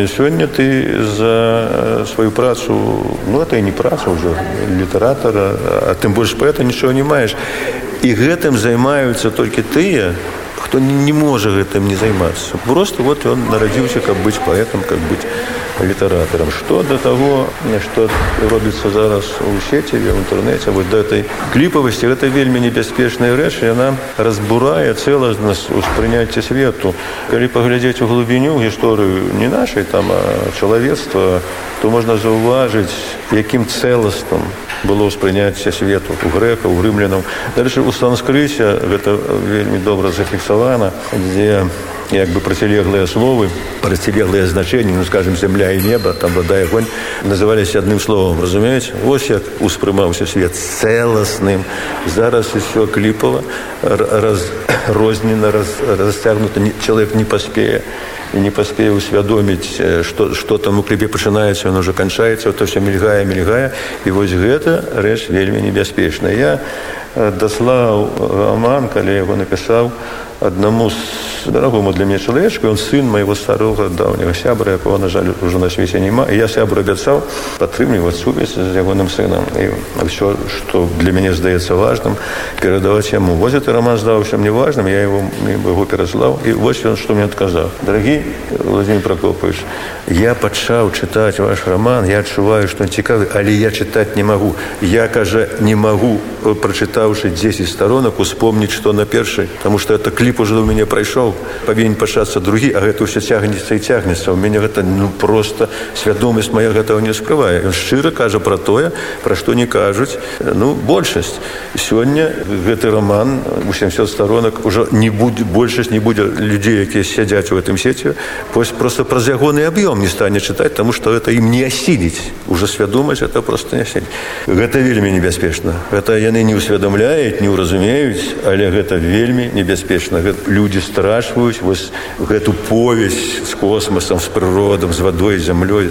сёння 0.07 0.47
ты 0.47 1.03
за 1.03 2.05
сваю 2.05 2.31
працу 2.31 2.73
ну 3.27 3.41
это 3.41 3.57
і 3.57 3.61
не 3.61 3.71
праца 3.71 4.09
ўжо 4.09 4.35
літаратара 4.79 5.55
а 5.87 5.95
тым 5.95 6.13
больш 6.13 6.33
паэта 6.33 6.63
нічого 6.63 6.93
не 6.93 7.03
маеш 7.03 7.35
і 8.01 8.13
гэтым 8.13 8.57
займаюцца 8.57 9.31
толькі 9.31 9.61
тыя 9.61 10.13
хто 10.61 10.79
не 10.79 11.13
можа 11.13 11.49
гэтым 11.49 11.87
не 11.87 11.95
займацца 11.95 12.57
просто 12.65 13.03
вот 13.03 13.25
ён 13.25 13.49
нарадзіўся 13.49 13.99
каб 13.99 14.17
быць 14.23 14.39
паэтам 14.45 14.81
как 14.87 14.99
быць 15.09 15.25
літаратарам 15.79 16.51
что 16.51 16.83
да 16.83 16.97
таго 16.97 17.47
што 17.83 18.09
робіцца 18.49 18.89
зараз 18.89 19.25
у 19.41 19.59
сеці 19.69 19.97
в 19.97 20.17
інтэрнэце 20.17 20.71
вот 20.71 20.89
да 20.89 20.99
этой 21.01 21.25
кліпавасці 21.53 22.07
гэта 22.07 22.27
вельмі 22.27 22.59
небяспечная 22.59 23.35
рэч 23.35 23.63
яна 23.63 23.95
разбурае 24.17 24.93
цэласнасць 24.93 25.71
успрыняцця 25.71 26.41
свету 26.41 26.93
калі 27.31 27.47
паглядзець 27.47 28.01
у 28.01 28.07
глыбіню 28.07 28.59
гісторыю 28.59 29.33
не 29.39 29.47
нашай 29.47 29.83
там 29.83 30.11
чалавецтва 30.59 31.41
то 31.81 31.89
можна 31.89 32.17
заўважыць 32.17 32.93
якім 33.31 33.65
цэластам 33.65 34.43
было 34.83 35.07
ўспрыняцце 35.07 35.71
свету 35.71 36.13
у 36.13 36.29
грэка 36.29 36.67
у 36.67 36.81
рымлянаў 36.81 37.23
дальше 37.55 37.81
у 37.81 37.91
санскрысе 37.91 38.77
гэта 38.85 39.17
вельмі 39.47 39.79
добра 39.79 40.11
зафіксавана 40.11 40.91
дзе 41.13 41.65
як 42.11 42.29
бы 42.29 42.39
процілеглыя 42.43 43.07
словы 43.07 43.47
процілеглыя 43.81 44.45
значэнні 44.45 44.93
ну 44.93 45.05
скажем 45.05 45.35
земля 45.35 45.71
і 45.71 45.81
неба 45.81 46.13
там 46.13 46.31
вода 46.35 46.59
і 46.59 46.67
огонь 46.67 46.85
назывались 47.23 47.75
адным 47.75 47.99
словом 47.99 48.41
разумеюць 48.41 48.91
ось 49.07 49.29
як 49.29 49.43
успрымаўся 49.59 50.27
свет 50.27 50.55
цэласным. 50.55 51.63
Зараз 52.07 52.51
усё 52.55 52.87
кліпава 52.87 53.43
раз 53.81 54.51
рознена 54.87 55.51
раз 55.51 55.67
расцягнута 55.87 56.59
чалавек 56.85 57.15
не 57.15 57.23
паспее 57.23 57.81
і 58.33 58.39
не 58.39 58.51
паспее 58.51 58.91
усвядоміць 58.91 60.03
што 60.03 60.35
што 60.35 60.57
там 60.57 60.79
у 60.79 60.83
кліпе 60.83 61.07
пачынаецца 61.07 61.69
он 61.69 61.77
уже 61.77 61.93
канчаецца 61.93 62.51
то 62.51 62.65
все 62.65 62.79
мільгае 62.79 63.25
мільгае. 63.25 63.71
І 64.05 64.11
вось 64.11 64.31
гэта 64.31 64.83
рэч 64.99 65.29
вельмі 65.29 65.61
небяспечная. 65.61 66.35
Я 66.35 66.59
даслаў 67.15 68.07
роман 68.19 68.87
калі 68.91 69.15
яго 69.15 69.35
напісаў 69.35 69.91
аднаму 70.41 70.89
з 70.89 70.95
дарагому 71.45 71.93
для 71.93 72.05
мяне 72.05 72.19
чалавечку 72.19 72.67
ён 72.67 72.77
сын 72.77 73.05
майго 73.05 73.35
старога 73.35 73.89
даўняга 73.89 74.33
сябра 74.33 74.71
якого 74.73 74.97
на 74.97 75.09
жаль 75.09 75.33
ужо 75.41 75.59
на 75.59 75.69
свеце 75.69 75.99
няма 75.99 76.25
і 76.29 76.37
я 76.37 76.47
сябру 76.47 76.81
абяцаў 76.81 77.21
падтрымліваць 77.57 78.17
сувязь 78.17 78.57
з 78.57 78.73
ягоным 78.73 79.09
сынам 79.09 79.45
і 79.57 79.69
ўсё 80.05 80.37
што 80.49 80.89
для 80.99 81.11
мяне 81.11 81.33
здаецца 81.33 81.77
важным 81.77 82.17
перадаваць 82.61 83.13
яму 83.13 83.37
воз 83.37 83.53
ты 83.53 83.71
роман 83.71 83.97
здаўся 83.97 84.37
мне 84.37 84.51
важным 84.51 84.87
я 84.87 85.01
его 85.01 85.21
яго 85.45 85.85
пераслаў 85.85 86.39
і 86.45 86.53
вось 86.53 86.81
ён 86.85 86.97
што 86.97 87.13
мне 87.13 87.25
адказаў 87.25 87.69
дарагі 87.81 88.21
владимир 88.61 89.01
прокопыч 89.01 89.61
я 90.09 90.33
пачаў 90.33 90.89
чытаць 90.93 91.41
ваш 91.41 91.65
роман 91.65 92.09
я 92.09 92.25
адчуваю 92.25 92.67
што 92.67 92.85
цікавы 92.85 93.29
але 93.33 93.53
я 93.53 93.69
чытаць 93.69 94.15
не 94.15 94.23
магу 94.23 94.55
я 94.81 95.07
кажа 95.07 95.47
не 95.61 95.75
магу 95.75 96.17
прачытаўшы 96.41 97.29
10 97.29 97.69
сторонок 97.69 98.19
успомніць 98.19 98.73
што 98.73 98.93
на 98.93 99.05
першай 99.05 99.49
тому 99.63 99.77
что 99.77 99.93
это 99.93 100.09
кліп 100.11 100.30
уже 100.39 100.55
у 100.55 100.65
мяне 100.65 100.85
прайшоў 100.85 101.33
павінен 101.65 101.95
пачацца 101.95 102.39
другі 102.39 102.71
а 102.75 102.79
гэта 102.79 103.03
ўсё 103.03 103.19
цягнецца 103.19 103.75
і 103.75 103.79
цягнецца. 103.79 104.31
У 104.31 104.37
мяне 104.39 104.59
гэта 104.59 104.83
ну 104.83 105.09
просто 105.09 105.69
свядомасць 105.95 106.51
моя 106.53 106.71
гэтага 106.71 107.01
не 107.01 107.13
скрывае. 107.13 107.65
Ён 107.67 107.73
шчыра 107.73 108.11
кажа 108.11 108.39
пра 108.39 108.57
тое 108.57 108.91
пра 109.23 109.35
што 109.35 109.53
не 109.53 109.67
кажуць 109.67 110.17
ну 110.39 110.73
большасць. 110.75 111.41
Сёння 111.75 112.31
гэты 112.47 112.91
роман 112.91 113.41
у 113.67 113.73
70 113.73 114.09
сторонок 114.09 114.65
уже 114.65 114.87
не 114.91 115.09
будзе 115.09 115.43
большасць 115.43 115.91
не 115.91 115.99
будзе 115.99 116.23
людзей 116.23 116.85
якія 116.85 117.03
сядзяць 117.03 117.51
у 117.51 117.59
гэтым 117.59 117.77
сеце 117.77 118.15
пусть 118.53 118.75
просто 118.75 119.03
праз 119.03 119.27
ягоны 119.27 119.65
аб'ём 119.67 119.99
не 119.99 120.07
стане 120.07 120.39
чытаць 120.39 120.73
тому 120.73 120.93
что 120.93 121.13
это 121.13 121.31
ім 121.31 121.51
не 121.51 121.65
асіліць. 121.65 122.31
Уже 122.47 122.67
свядомасць 122.67 123.21
это 123.21 123.41
просто 123.41 123.77
не 123.77 123.85
сядь 123.85 124.07
гэта 124.47 124.79
вельмі 124.79 125.11
небяспечна. 125.11 125.73
Гэта 125.91 126.17
яны 126.17 126.43
не 126.43 126.55
ўсведамляюць 126.55 127.41
не 127.41 127.49
ўразумеюць 127.49 128.45
але 128.45 128.69
гэта 128.69 128.95
вельмі 128.95 129.49
небяспечна 129.53 130.20
люди 130.47 130.79
страшваюць 130.79 131.61
вось 131.61 131.91
гэту 132.19 132.53
повесь 132.53 133.41
з 133.45 133.53
космосам 133.55 134.19
з 134.19 134.27
прыродам 134.27 134.93
з 134.93 134.99
вадой 134.99 135.39
зямлёй 135.39 135.89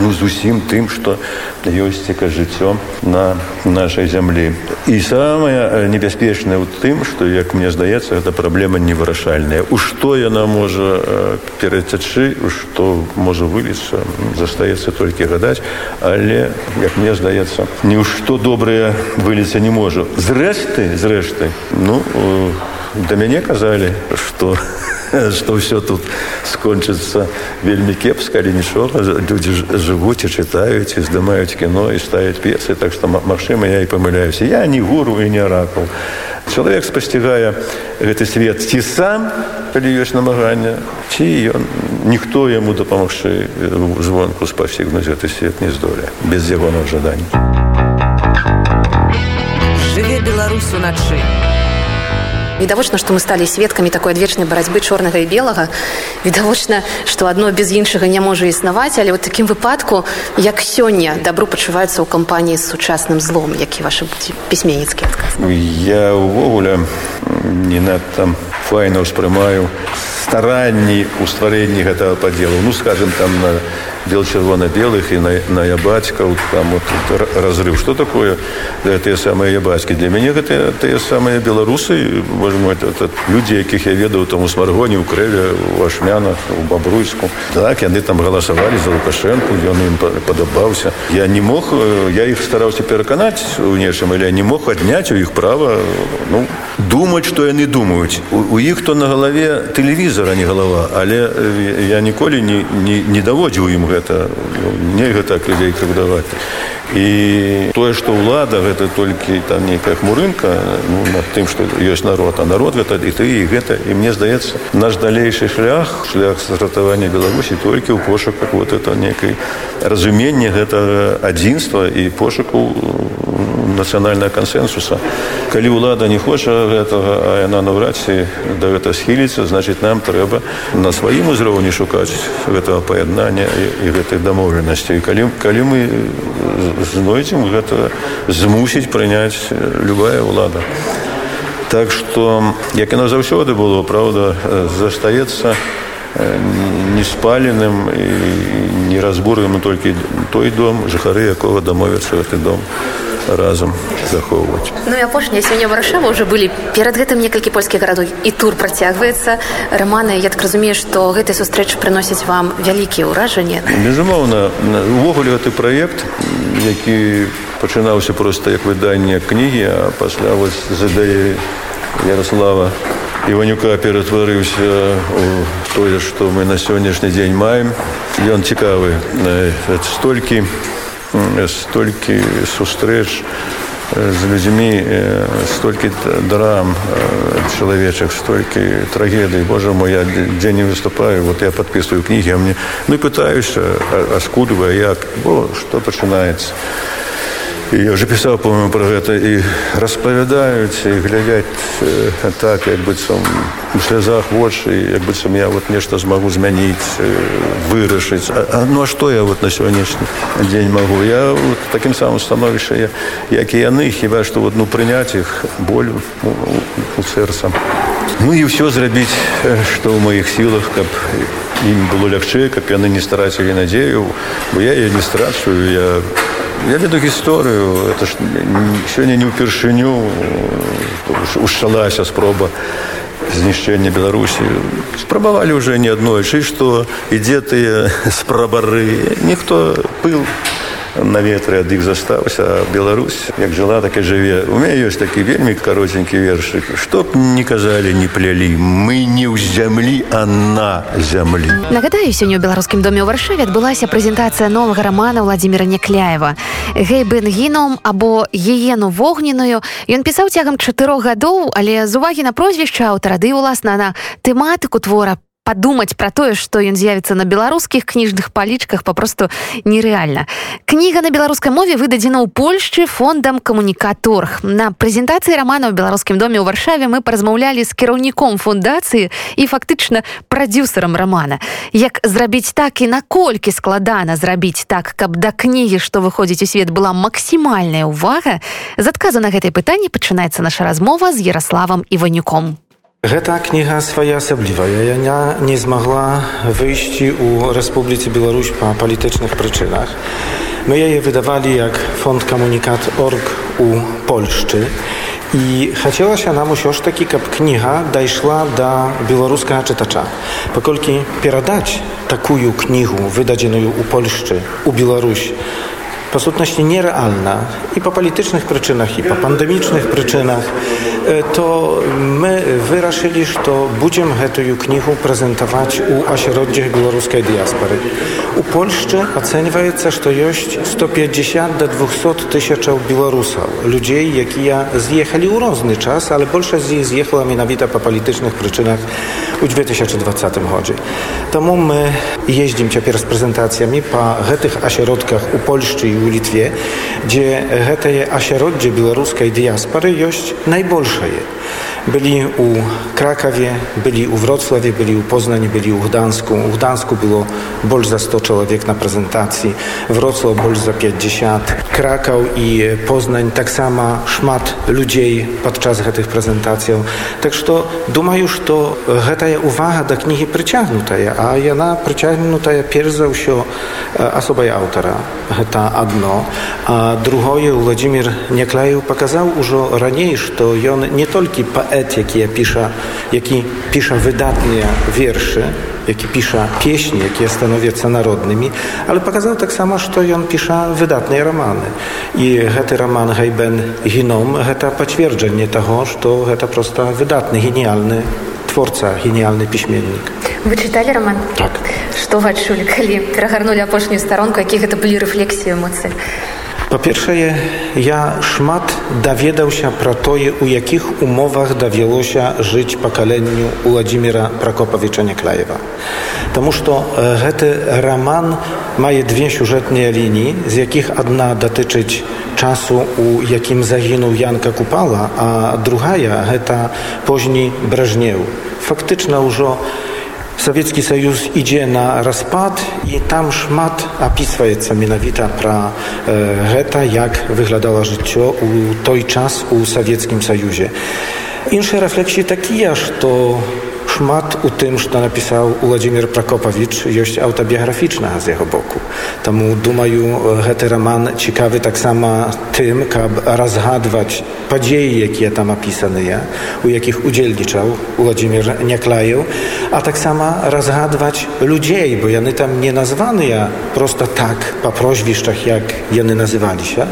ну 0.00 0.12
з 0.12 0.22
усім 0.22 0.60
тым 0.70 0.88
што 0.88 1.18
ёсць 1.66 2.06
ціка 2.06 2.28
жыццё 2.28 2.76
на 3.02 3.36
нашай 3.64 4.08
зямлі. 4.08 4.52
І 4.88 5.00
самае 5.00 5.88
небяспечнае 5.88 6.58
ў 6.58 6.66
тым 6.80 7.04
што 7.04 7.28
як 7.28 7.54
мне 7.54 7.70
здаецца 7.70 8.20
гэта 8.20 8.32
праблема 8.32 8.78
невырашальная. 8.78 9.64
У 9.70 9.76
што 9.76 10.16
яна 10.16 10.46
можа 10.46 11.38
перацячы 11.60 12.36
што 12.48 13.04
можа 13.16 13.44
выліцца 13.44 14.00
застаецца 14.36 14.90
толькі 14.92 15.28
гадаць. 15.28 15.60
Але 16.00 16.50
як 16.80 16.96
мне 16.96 17.14
здаецца 17.14 17.68
ні 17.84 18.00
ў 18.00 18.04
што 18.04 18.38
добрае 18.38 18.94
выліцца 19.20 19.60
не 19.60 19.70
можа. 19.70 20.06
Зрэшты 20.16 20.96
зрэшты 20.96 21.52
ну 21.76 22.00
да 22.94 23.16
мяне 23.16 23.40
казалі 23.40 23.92
што 24.16 24.56
што 25.10 25.54
ўсё 25.58 25.80
тут 25.80 26.02
скончыцца 26.42 27.26
вельмі 27.62 27.94
кепска 27.94 28.42
але 28.42 28.50
нічога 28.52 29.02
людзі 29.02 29.54
жывуць 29.78 30.26
і 30.26 30.28
чытаюць 30.30 30.98
і 30.98 31.04
здымаюць 31.06 31.54
кіно 31.54 31.90
і 31.94 31.98
ставяць 32.02 32.42
песы 32.42 32.74
так 32.74 32.92
што 32.92 33.06
магчыма 33.06 33.70
я 33.70 33.82
і 33.82 33.90
памыляюся 33.90 34.44
я 34.44 34.66
не 34.66 34.80
гуру 34.82 35.22
і 35.22 35.30
не 35.30 35.42
ракаў 35.42 35.86
чалавек 36.50 36.84
спасцігае 36.84 37.54
гэты 38.02 38.26
свет 38.26 38.58
ці 38.58 38.82
сам 38.82 39.30
калі 39.70 39.94
ёсць 40.02 40.14
намаганне 40.18 40.74
ці 41.14 41.26
ён 41.54 41.62
ніхто 42.10 42.50
яму 42.50 42.74
дапамагчы 42.74 43.46
звонку 44.02 44.50
спасігнуць 44.50 45.06
гэты 45.06 45.30
свет 45.30 45.62
не 45.62 45.70
здоле 45.70 46.10
без 46.26 46.50
ягонных 46.50 46.90
жаданий 46.90 47.30
жыве 49.94 50.18
беларусу 50.26 50.82
начы 50.82 51.22
відавочна 52.60 52.98
што 53.00 53.16
мы 53.16 53.20
сталі 53.20 53.46
сведкамі 53.48 53.90
такой 53.90 54.12
адвечнай 54.12 54.46
барацьбы 54.46 54.80
чорнага 54.80 55.18
і 55.18 55.26
белага. 55.26 55.68
Відавочна 56.24 56.82
што 57.08 57.26
адно 57.26 57.50
без 57.50 57.72
іншага 57.72 58.06
не 58.06 58.20
можа 58.20 58.46
існаваць 58.46 59.00
але 59.00 59.12
вот 59.16 59.24
такім 59.24 59.46
выпадку 59.46 60.04
як 60.36 60.60
сёння 60.60 61.16
дабру 61.24 61.46
пачуваецца 61.48 62.04
ў 62.04 62.06
кампаніі 62.06 62.60
з 62.60 62.64
сучасным 62.68 63.20
злом 63.20 63.56
які 63.56 63.82
вашы 63.82 64.04
пісьменніцкі 64.52 65.08
адказ. 65.08 65.40
Я 65.48 66.12
увогуле 66.14 66.84
не 67.48 67.80
надта 67.80 68.28
файна 68.68 69.00
ўспрымаю 69.00 69.66
старанні 70.28 71.08
ў 71.08 71.24
стварэнні 71.26 71.82
гэтага 71.82 72.14
падзелу. 72.14 72.60
Ну 72.62 72.72
скажем 72.72 73.10
там 73.18 73.32
на 73.40 73.56
бел 74.06 74.24
чырвона-белых 74.24 75.12
і 75.12 75.18
на, 75.18 75.32
на 75.48 75.64
ябацькаў 75.64 76.36
там 76.50 76.66
вот, 76.70 76.82
разрыв. 77.36 77.78
Что 77.78 77.94
такое? 77.94 78.36
Да, 78.84 78.98
тыя 78.98 79.16
самыя 79.16 79.52
ябацкі 79.58 79.94
для 79.94 80.08
мяне 80.08 80.32
гэта 80.32 80.72
тыя 80.80 80.98
самыя 80.98 81.40
беларусы 81.40 82.22
людзі 83.28 83.60
якіх 83.60 83.86
я 83.86 83.94
ведаў 83.94 84.26
там 84.26 84.42
у 84.42 84.48
смаргоне 84.48 84.96
у 84.96 85.04
крэве 85.04 85.52
у 85.78 85.84
ашмянах 85.84 86.38
у 86.56 86.62
бабруйску 86.70 87.28
так 87.52 87.82
яны 87.82 88.00
там 88.00 88.20
галасавалі 88.24 88.78
за 88.84 88.90
лукашэнку 88.90 89.58
ён 89.68 89.76
ім 89.86 89.96
падабаўся 90.26 90.92
я 91.12 91.26
не 91.26 91.40
мог 91.40 91.74
я 92.14 92.24
іх 92.24 92.40
стараўся 92.42 92.82
пераканаць 92.82 93.58
у 93.58 93.76
нечым 93.76 94.14
или 94.14 94.30
не 94.32 94.42
мог 94.42 94.68
адняць 94.68 95.12
у 95.12 95.16
іх 95.16 95.32
права 95.32 95.76
ну 96.30 96.46
думаць 96.78 97.26
што 97.28 97.46
яны 97.46 97.66
думаюць 97.66 98.20
у, 98.30 98.56
у 98.56 98.58
іх 98.58 98.84
то 98.84 98.94
на 98.94 99.12
галаве 99.12 99.72
тэлевізора 99.76 100.34
не 100.34 100.44
галава 100.44 100.88
але 100.96 101.28
я 101.88 102.00
ніколі 102.00 102.42
не, 102.42 102.64
не, 102.84 103.02
не 103.04 103.20
даводзіў 103.20 103.68
ім 103.68 103.89
гэта 103.90 104.30
нельга 104.96 105.22
так 105.22 105.48
людзей 105.48 105.72
крыўдаваць. 105.74 106.28
І 106.94 107.70
тое 107.74 107.94
што 107.94 108.10
ўлада 108.10 108.58
гэта 108.64 108.88
толькі 108.96 109.38
там 109.46 109.66
нейкая 109.66 109.94
хмурынка 109.94 110.50
ну, 110.90 111.04
над 111.14 111.26
тым 111.34 111.46
што 111.46 111.62
ёсць 111.78 112.02
народ 112.02 112.42
а 112.42 112.46
народ 112.50 112.74
гэта 112.74 112.98
і 112.98 113.12
ты 113.14 113.26
і 113.30 113.46
гэта. 113.46 113.78
І 113.78 113.94
мне 113.94 114.10
здаецца 114.12 114.58
наш 114.74 114.98
далейшы 114.98 115.46
шлях 115.46 116.06
шлях 116.10 116.42
сратавання 116.42 117.06
беларусі 117.06 117.58
толькі 117.62 117.94
ў 117.94 118.02
пошуках 118.02 118.50
вот 118.52 118.72
это 118.74 118.98
некай 118.98 119.38
разуменне 119.82 120.50
гэтага 120.50 121.22
адзінства 121.22 121.86
і 121.86 122.10
пошуку 122.10 122.74
нацыянальнага 123.76 124.30
кансенсуса 124.30 124.98
калі 125.52 125.68
ўлада 125.76 126.08
не 126.08 126.18
хоча 126.18 126.50
гэтага 126.70 127.12
а 127.20 127.32
яна 127.44 127.62
наўрад 127.62 127.96
ці 127.96 128.26
да 128.60 128.72
гэта 128.72 128.92
схіліцца 128.92 129.46
значит 129.46 129.82
нам 129.82 130.00
трэба 130.00 130.42
на 130.74 130.92
сваім 130.92 131.28
узроўні 131.34 131.70
шукаць 131.70 132.12
гэтага 132.46 132.80
паяднання 132.80 133.46
і, 133.46 133.64
і 133.86 133.94
гэтых 133.98 134.22
дамоўленасцей 134.22 135.00
калі 135.00 135.28
калі 135.42 135.62
мы 135.62 135.80
знойдзем 136.92 137.48
гэта 137.50 137.90
змусіць 138.28 138.90
прыняць 138.90 139.50
любая 139.84 140.22
ўлада. 140.22 140.62
Так 141.70 141.92
што 141.94 142.54
як 142.74 142.92
яно 142.92 143.06
заўсёды 143.08 143.54
было 143.54 143.82
праўда 143.86 144.34
застаецца 144.78 145.54
неспаленым 146.98 147.86
і 147.94 148.06
неразбурным 148.90 149.60
толькі 149.60 149.94
той 150.32 150.50
дом 150.50 150.88
жыхары 150.90 151.30
якога 151.30 151.62
дамовіцца 151.62 152.18
гэты 152.18 152.42
дом 152.42 152.58
разам 153.36 153.72
захоўваць. 154.10 154.72
Ну 154.86 154.96
і 154.96 155.02
апошняя 155.06 155.42
сёння 155.42 155.68
варшава 155.68 156.10
ўжо 156.10 156.26
былі 156.26 156.50
перад 156.74 156.96
гэтым 156.96 157.20
некалькі 157.22 157.50
польскіх 157.50 157.80
гарадоў 157.80 158.10
і 158.24 158.30
тур 158.30 158.54
працягваецца. 158.54 159.38
Раманы 159.70 160.18
я 160.18 160.30
так 160.30 160.42
разумею 160.42 160.74
што 160.74 161.10
гэтай 161.14 161.34
сустрэчы 161.34 161.78
прыносяць 161.78 162.26
вам 162.26 162.52
вялікія 162.58 163.06
ўражанні. 163.06 163.62
Безумоўна 163.86 164.50
увогуле 165.00 165.38
гэты 165.38 165.50
праект 165.50 166.04
які 166.60 167.26
пачынаўся 167.60 168.12
проста 168.12 168.50
як 168.50 168.64
выданне 168.64 169.20
кнігі 169.20 169.64
а 169.68 169.90
пасля 169.98 170.34
вось 170.34 170.56
задаі 170.70 171.36
ярослава 172.08 172.70
іванюка 173.28 173.76
ператварыўся 173.76 174.96
у 175.14 175.24
тое 175.74 176.00
што 176.00 176.30
мы 176.30 176.44
на 176.44 176.58
сённяшні 176.58 177.10
дзень 177.10 177.36
маем. 177.36 177.72
Ён 178.26 178.42
цікавы 178.42 178.96
столькі 179.96 180.44
столькі 181.46 182.20
сустрэч 182.46 183.22
з 183.96 184.20
людзьмі 184.32 184.84
столькі 185.56 185.90
драм 186.30 186.74
чалавечак 187.58 188.12
столькі 188.12 188.86
трагедый 188.94 189.42
Боже 189.42 189.72
мой 189.72 189.92
я 189.92 190.04
дзе 190.04 190.52
не 190.52 190.64
выступаю 190.64 191.22
вот 191.22 191.42
я 191.42 191.50
подписываю 191.50 192.02
кнігі 192.02 192.34
мне 192.34 192.54
ну 192.88 192.94
і 192.94 192.98
пытаюся 192.98 193.60
аскудваю 194.16 194.74
як? 194.74 195.06
Бо 195.24 195.48
што 195.58 195.80
пачынаецца 195.80 196.54
я 197.72 197.92
уже 197.92 198.06
пісаў 198.06 198.38
по-моему 198.38 198.70
про 198.70 198.82
гэта 198.82 199.14
і 199.14 199.42
распавядаюць 199.78 200.82
і 200.90 200.98
глядяць 201.06 201.46
э, 201.82 202.10
так 202.40 202.66
як 202.66 202.82
быццам 202.82 203.22
у 203.74 203.78
слязах 203.78 204.32
вочы 204.32 204.90
як 204.90 205.02
быццам 205.06 205.36
я 205.38 205.48
вот 205.48 205.70
нешта 205.70 205.98
змагу 205.98 206.30
змяніць 206.30 206.98
э, 206.98 207.14
вырашыць 207.70 208.26
а, 208.30 208.46
а, 208.50 208.66
ну 208.66 208.82
а 208.82 208.86
што 208.86 209.10
я 209.10 209.22
вот 209.22 209.42
на 209.42 209.50
сённяшні 209.50 210.02
дзень 210.50 210.70
магу 210.70 211.02
я 211.06 211.30
вот, 211.30 211.58
таким 211.70 211.94
самым 211.94 212.18
становішча 212.18 212.90
як 213.30 213.54
і 213.54 213.58
яны 213.58 213.90
хіба 213.90 214.24
што 214.24 214.40
вот 214.40 214.56
ну 214.56 214.66
прыняць 214.66 215.14
іх 215.14 215.44
болю 215.58 216.02
ну, 216.22 216.34
у 216.98 217.02
сэрца 217.02 217.52
ну 218.18 218.34
і 218.34 218.50
ўсё 218.50 218.70
зрабіць 218.74 219.14
што 219.78 219.94
ў 219.94 220.02
маіх 220.02 220.26
сілах 220.26 220.66
каб 220.74 220.86
ім 221.70 221.86
было 221.94 222.18
лягчэй 222.18 222.50
каб 222.50 222.66
яны 222.66 222.90
не 222.90 223.00
старацілі 223.00 223.54
надзею 223.54 224.10
бо 224.52 224.58
я 224.60 224.74
я 224.74 224.90
не 224.90 225.02
страчваю 225.02 225.70
я 225.70 226.02
Я 226.68 226.76
веду 226.76 226.98
гісторыю 226.98 227.88
это 227.88 228.06
ж 228.06 228.16
сёння 228.94 229.16
не 229.16 229.24
ўпершыню 229.24 229.96
ушчалася 231.40 232.04
спроба 232.04 232.50
знішчэння 233.34 233.90
беларусі. 233.90 234.44
Спрабавалі 235.00 235.56
ўжо 235.56 235.76
не 235.80 235.88
аднойчы 235.88 236.42
што 236.44 236.84
ідзе 237.10 237.40
тыя 237.40 237.88
спрабары. 238.20 239.16
Ніхто 239.24 239.72
пыл 240.04 240.20
на 240.96 241.22
ветры 241.22 241.60
ад 241.60 241.72
іх 241.72 241.82
застаўся 241.82 242.66
Беларусь 242.74 243.30
як 243.38 243.52
жыла 243.52 243.80
так 243.80 243.96
і 243.96 244.02
жыве. 244.02 244.44
У 244.50 244.58
мяне 244.58 244.82
ёсць 244.86 244.98
такі 244.98 245.22
вельмі 245.22 245.54
каротенькі 245.54 246.18
вершык 246.18 246.74
што 246.76 247.02
б 247.04 247.16
не 247.16 247.44
казалі 247.44 247.94
не 247.94 248.08
плялі 248.08 248.56
мы 248.58 249.06
не 249.06 249.30
ў 249.30 249.38
зямлі 249.38 250.02
а 250.10 250.26
на 250.26 250.84
зямлі 250.98 251.70
нагадаю 251.70 252.10
сёння 252.10 252.36
ў 252.36 252.42
беларускім 252.42 252.82
доме 252.82 253.02
ў 253.02 253.06
варшаве 253.06 253.46
адбылася 253.46 253.86
прэзентацыя 253.86 254.50
новага 254.50 254.82
рамана 254.82 255.22
владимира 255.22 255.64
някляева 255.64 256.34
гей 256.74 257.04
бенгіном 257.04 257.78
або 257.82 258.26
гіену 258.34 258.90
вогненую 258.90 259.62
ён 259.86 260.00
пісаў 260.02 260.28
цягам 260.28 260.58
чатырох 260.58 261.06
гадоў 261.06 261.54
але 261.54 261.86
з 261.86 261.94
увагі 261.96 262.26
на 262.26 262.32
прозвішча 262.32 262.90
аўтара 262.90 263.18
ды 263.18 263.32
уласна 263.32 263.76
на 263.76 263.88
тэматыку 264.22 264.82
твора 264.82 265.18
падумаць 265.50 265.98
пра 265.98 266.14
тое 266.14 266.38
што 266.38 266.62
ён 266.62 266.78
з'явіцца 266.78 267.18
на 267.18 267.26
беларускіх 267.26 267.82
кніжных 267.82 268.30
палічках 268.30 268.86
папросту 268.86 269.26
нерэальна 269.66 270.30
кніга 270.70 271.02
на 271.02 271.10
беларускай 271.10 271.50
мове 271.50 271.74
выдадзена 271.74 272.22
ў 272.22 272.30
польшчы 272.30 272.86
фондам 272.86 273.42
камунікаторг 273.42 274.46
на 274.46 274.70
прэзентацыі 274.70 275.34
рамана 275.34 275.74
ў 275.74 275.74
беларускім 275.74 276.22
доме 276.22 276.38
ў 276.38 276.46
варшаве 276.46 276.86
мы 276.86 277.02
паразмаўлялі 277.02 277.66
з 277.66 277.74
кіраўніком 277.74 278.38
фундацыі 278.38 279.10
і 279.10 279.44
фактычна 279.50 280.06
прадюсерам 280.30 280.94
рамана 280.94 281.42
як 281.74 281.98
зрабіць 282.06 282.54
так 282.54 282.78
і 282.86 282.86
наколькі 282.94 283.50
складана 283.50 284.14
зрабіць 284.14 284.70
так 284.70 284.94
каб 284.94 285.18
да 285.18 285.34
кнігі 285.34 285.82
што 285.82 285.98
выходзіць 285.98 286.46
у 286.46 286.50
свет 286.54 286.70
была 286.70 286.94
максімальная 286.94 287.90
ўвага 287.90 288.38
з 288.78 288.86
адказа 288.86 289.18
на 289.18 289.34
гэтай 289.34 289.50
пытанні 289.50 289.90
пачынаецца 289.90 290.46
наша 290.46 290.62
размова 290.62 291.10
з 291.10 291.26
ярославам 291.26 291.82
іванюком 291.90 292.54
Гэта 293.00 293.40
кніга 293.40 293.80
своеасаблівая. 293.80 294.84
Яна 294.92 295.40
не 295.40 295.56
змагла 295.56 296.20
выйсці 296.44 297.08
ў 297.08 297.48
Рэспубліцы 297.56 298.12
Беларусь 298.12 298.52
па 298.52 298.76
палітычных 298.76 299.40
прычынах. 299.40 299.88
Мы 300.68 300.76
яе 300.76 301.00
выдавалі 301.00 301.48
як 301.48 301.80
фонд 302.04 302.28
камунікат 302.28 303.00
орг 303.00 303.24
у 303.56 303.80
Польшчы. 304.04 304.68
І 305.32 305.72
хацелася 305.80 306.36
нам 306.36 306.52
усё 306.52 306.76
ж 306.76 306.84
такі, 306.84 307.08
каб 307.08 307.24
кніга 307.24 307.88
дайшла 307.88 308.44
да 308.52 308.92
беларускага 309.08 309.64
чытача. 309.64 310.04
Паколькі 310.52 311.00
перадаць 311.24 311.80
такую 312.04 312.52
кнігу, 312.52 313.08
выдадзеную 313.16 313.80
ў 313.80 313.82
Польшчы, 313.88 314.44
у 314.68 314.76
Беларусь, 316.10 316.12
па 316.12 316.18
сутнасці 316.18 316.62
нерэальна 316.66 317.34
і 317.78 317.80
па 317.80 317.90
палітычных 317.94 318.46
прычынах 318.50 318.98
і 318.98 319.02
па 319.06 319.14
пандэмічных 319.14 319.90
прычынах 319.94 320.42
то 321.34 321.82
мы 321.86 322.42
вырашылі 322.68 323.22
што 323.24 323.70
будзем 323.80 324.10
гэтую 324.18 324.56
кнігу 324.58 324.96
прэзентаваць 325.02 325.78
у 325.78 326.02
асяроддзях 326.10 326.74
беларускай 326.74 327.22
дыяспары 327.22 327.78
у 328.36 328.42
польшчы 328.42 329.04
ацэньваецца 329.22 329.94
што 329.94 330.10
ёсць 330.10 330.58
150 330.72 331.58
до 331.62 331.70
200 331.70 332.26
тысячаў 332.34 332.82
беларусаў 332.90 333.70
людзей 333.70 334.10
якія 334.10 334.66
з'ехалі 334.74 335.30
ў 335.30 335.38
розны 335.38 335.78
час 335.78 336.10
але 336.10 336.26
большасць 336.26 336.66
з 336.66 336.82
іх 336.82 336.86
з'ехала 336.90 337.22
менавіта 337.24 337.70
па 337.70 337.78
палітычных 337.78 338.34
прычынах 338.34 338.82
у 339.42 339.46
2020 339.46 340.42
годзе 340.50 340.74
Таму 341.30 341.54
мы 341.54 341.94
ездзім 342.26 342.68
цяпер 342.74 342.98
з 342.98 343.06
прэзентацыямі 343.06 343.80
па 343.94 344.18
гэтых 344.26 344.58
асяродках 344.66 345.22
у 345.34 345.38
польшчы 345.38 345.99
і 345.99 345.99
ў 345.99 346.07
літве 346.15 346.45
дзе 347.11 347.43
гэтае 347.67 348.07
асяроддзе 348.07 348.71
беларускай 348.71 349.35
дыяспары 349.35 349.91
ёсць 349.91 350.31
найбольшае 350.47 351.35
byli 351.87 352.25
u 352.25 352.53
Krakowie, 352.95 353.55
byli 353.83 354.07
u 354.07 354.17
Wrocławie, 354.17 354.73
byli 354.73 354.95
u 354.95 355.01
Poznań, 355.01 355.49
byli 355.49 355.73
u 355.73 355.79
Gdańsku. 355.79 356.33
U 356.33 356.57
Gdańsku 356.57 356.95
było 356.95 357.25
больш 357.63 357.87
za 357.87 357.99
100 357.99 358.21
człowiek 358.21 358.67
na 358.67 358.73
prezentacji, 358.73 359.53
Wrocław 359.89 360.35
больш 360.35 360.59
za 360.59 360.73
50, 360.73 361.55
Krakał 361.71 362.23
i 362.35 362.63
Poznań 362.87 363.31
tak 363.31 363.49
samo 363.49 363.97
szmat 364.05 364.53
ludzi 364.67 365.27
podczas 365.43 365.77
tych 365.95 366.07
prezentacji. 366.07 366.73
Tak 367.21 367.33
że 367.33 367.63
думаю, 367.87 368.27
что 368.27 368.77
гэтая 368.87 369.39
увага 369.39 369.83
до 369.83 369.95
книги 369.95 370.25
притягнутая, 370.25 371.13
а 371.17 371.37
яна 371.37 371.75
притягнутая 371.75 372.63
перш 372.63 372.91
за 372.91 373.07
ўсё 373.07 373.43
асобай 373.97 374.49
аўтара. 374.49 374.97
Гэта 375.29 375.67
одно. 375.90 376.24
А 376.66 376.96
другое 376.96 377.52
Владимир 377.52 378.12
Няклаев 378.30 378.82
показал 378.84 379.28
уже 379.38 379.78
раней, 379.78 380.16
что 380.16 380.54
ён 380.54 380.96
не 380.96 381.06
только 381.06 381.42
поэт, 381.42 381.98
які 381.98 382.26
піша, 382.26 382.70
які 383.12 383.44
піша 383.72 383.94
выдатныя 383.94 384.66
вершы, 384.96 385.44
які 385.88 386.06
піша 386.06 386.48
песні, 386.64 387.00
якія 387.04 387.28
становяцца 387.28 387.88
народнымі, 387.88 388.50
але 388.86 389.00
паказаў 389.00 389.36
таксама, 389.36 389.78
што 389.78 390.02
ён 390.02 390.26
піша 390.26 390.74
выдатныя 390.78 391.24
раманы. 391.24 391.66
І 392.14 392.46
гэты 392.46 392.76
раман 392.76 393.10
Гайбен 393.10 393.60
геном 393.84 394.36
гэта 394.36 394.70
пацверджанне 394.70 395.46
таго, 395.46 395.84
што 395.86 396.24
гэта 396.24 396.46
проста 396.46 396.92
выдатны 396.92 397.38
геніяльны 397.38 398.02
творца, 398.52 398.94
геніяльны 399.04 399.46
пісьменнік. 399.46 400.12
Вы 400.44 400.56
чыталі 400.56 400.92
роман? 400.92 401.16
Так. 401.36 401.50
Што 402.10 402.18
вы 402.18 402.30
адчулі, 402.34 402.64
калі 402.66 402.96
перагарнулі 403.14 403.62
апошнюю 403.62 404.02
старонку, 404.02 404.42
які 404.42 404.58
гэта 404.58 404.74
былі 404.74 404.98
рэфлексіі 404.98 405.54
эмоцыі? 405.54 405.94
Па-першае, 406.66 407.38
я 407.78 408.18
шмат 408.18 408.66
даведаўся 409.06 409.70
пра 409.70 409.94
тое, 409.94 410.34
у 410.34 410.46
якіх 410.50 411.06
умовах 411.06 411.54
давялося 411.54 412.34
жыць 412.42 412.74
пакаленню 412.82 413.54
Владзіміра 413.62 414.26
Пракопавіча 414.42 415.06
Няклаева. 415.06 415.62
Таму 416.34 416.50
што 416.50 416.82
гэты 416.98 417.78
раман 417.78 418.34
мае 418.74 419.06
две 419.06 419.30
сюжэтныя 419.30 419.94
лініі, 419.94 420.50
з 420.50 420.66
якіх 420.66 420.90
адна 420.98 421.38
датычыць 421.38 422.02
часу, 422.34 422.90
у 422.98 423.22
якім 423.22 423.62
загінуў 423.62 424.18
Янка 424.18 424.50
Купала, 424.50 425.14
а 425.14 425.28
другая 425.62 426.26
гэта 426.26 426.74
позні 427.06 427.54
брэжнеў. 427.70 428.26
Фактычна 428.66 429.22
ўжо 429.22 429.62
Савецкі 430.40 430.80
Саюз 430.80 431.28
ідзе 431.36 431.66
на 431.68 432.00
распад 432.02 432.56
і 432.88 432.96
там 433.12 433.28
шмат 433.28 433.84
апісваецца 434.00 434.72
менавіта 434.72 435.28
пра 435.36 435.68
э, 436.08 436.16
гэта, 436.52 436.80
як 436.80 437.12
выглядала 437.28 437.84
жыццё 437.84 438.32
ў 438.32 438.72
той 438.80 439.04
час 439.04 439.44
у 439.52 439.60
савецкім 439.68 440.24
саюзе. 440.24 440.72
Іншыя 441.52 441.84
рэфлексіі 441.84 442.24
такія, 442.24 442.72
што 442.72 443.36
шмат 443.90 444.38
у 444.44 444.48
тым, 444.48 444.78
што 444.78 445.00
напісаў 445.02 445.60
Владзімир 445.62 446.06
Пракопавіч 446.14 446.86
ёсць 446.86 447.18
аўтабіяграфічнага 447.18 448.20
з 448.20 448.32
яго 448.34 448.46
боку. 448.46 448.78
Таму 449.26 449.54
думаю, 449.56 450.40
гэты 450.46 450.70
раман 450.70 451.16
цікавы 451.18 451.58
таксама 451.58 452.30
тым, 452.54 452.86
каб 452.86 453.10
разгадваць 453.26 454.22
падзеі, 454.50 455.02
якія 455.10 455.30
там 455.30 455.50
апісаныя, 455.50 456.22
у 456.64 456.70
якіх 456.70 457.04
удзельнічаў 457.04 457.74
Владзімир 457.98 458.62
Няклаеў, 458.62 459.26
а 459.70 459.80
таксама 459.80 460.48
разгадваць 460.50 461.26
людзей, 461.40 461.96
бо 461.96 462.08
яны 462.08 462.32
там 462.32 462.60
не 462.60 462.72
названыя 462.72 463.50
проста 463.74 464.06
так 464.06 464.38
па 464.62 464.70
прозвішчах, 464.70 465.46
як 465.46 465.74
яны 465.90 466.14
называліся. 466.14 466.86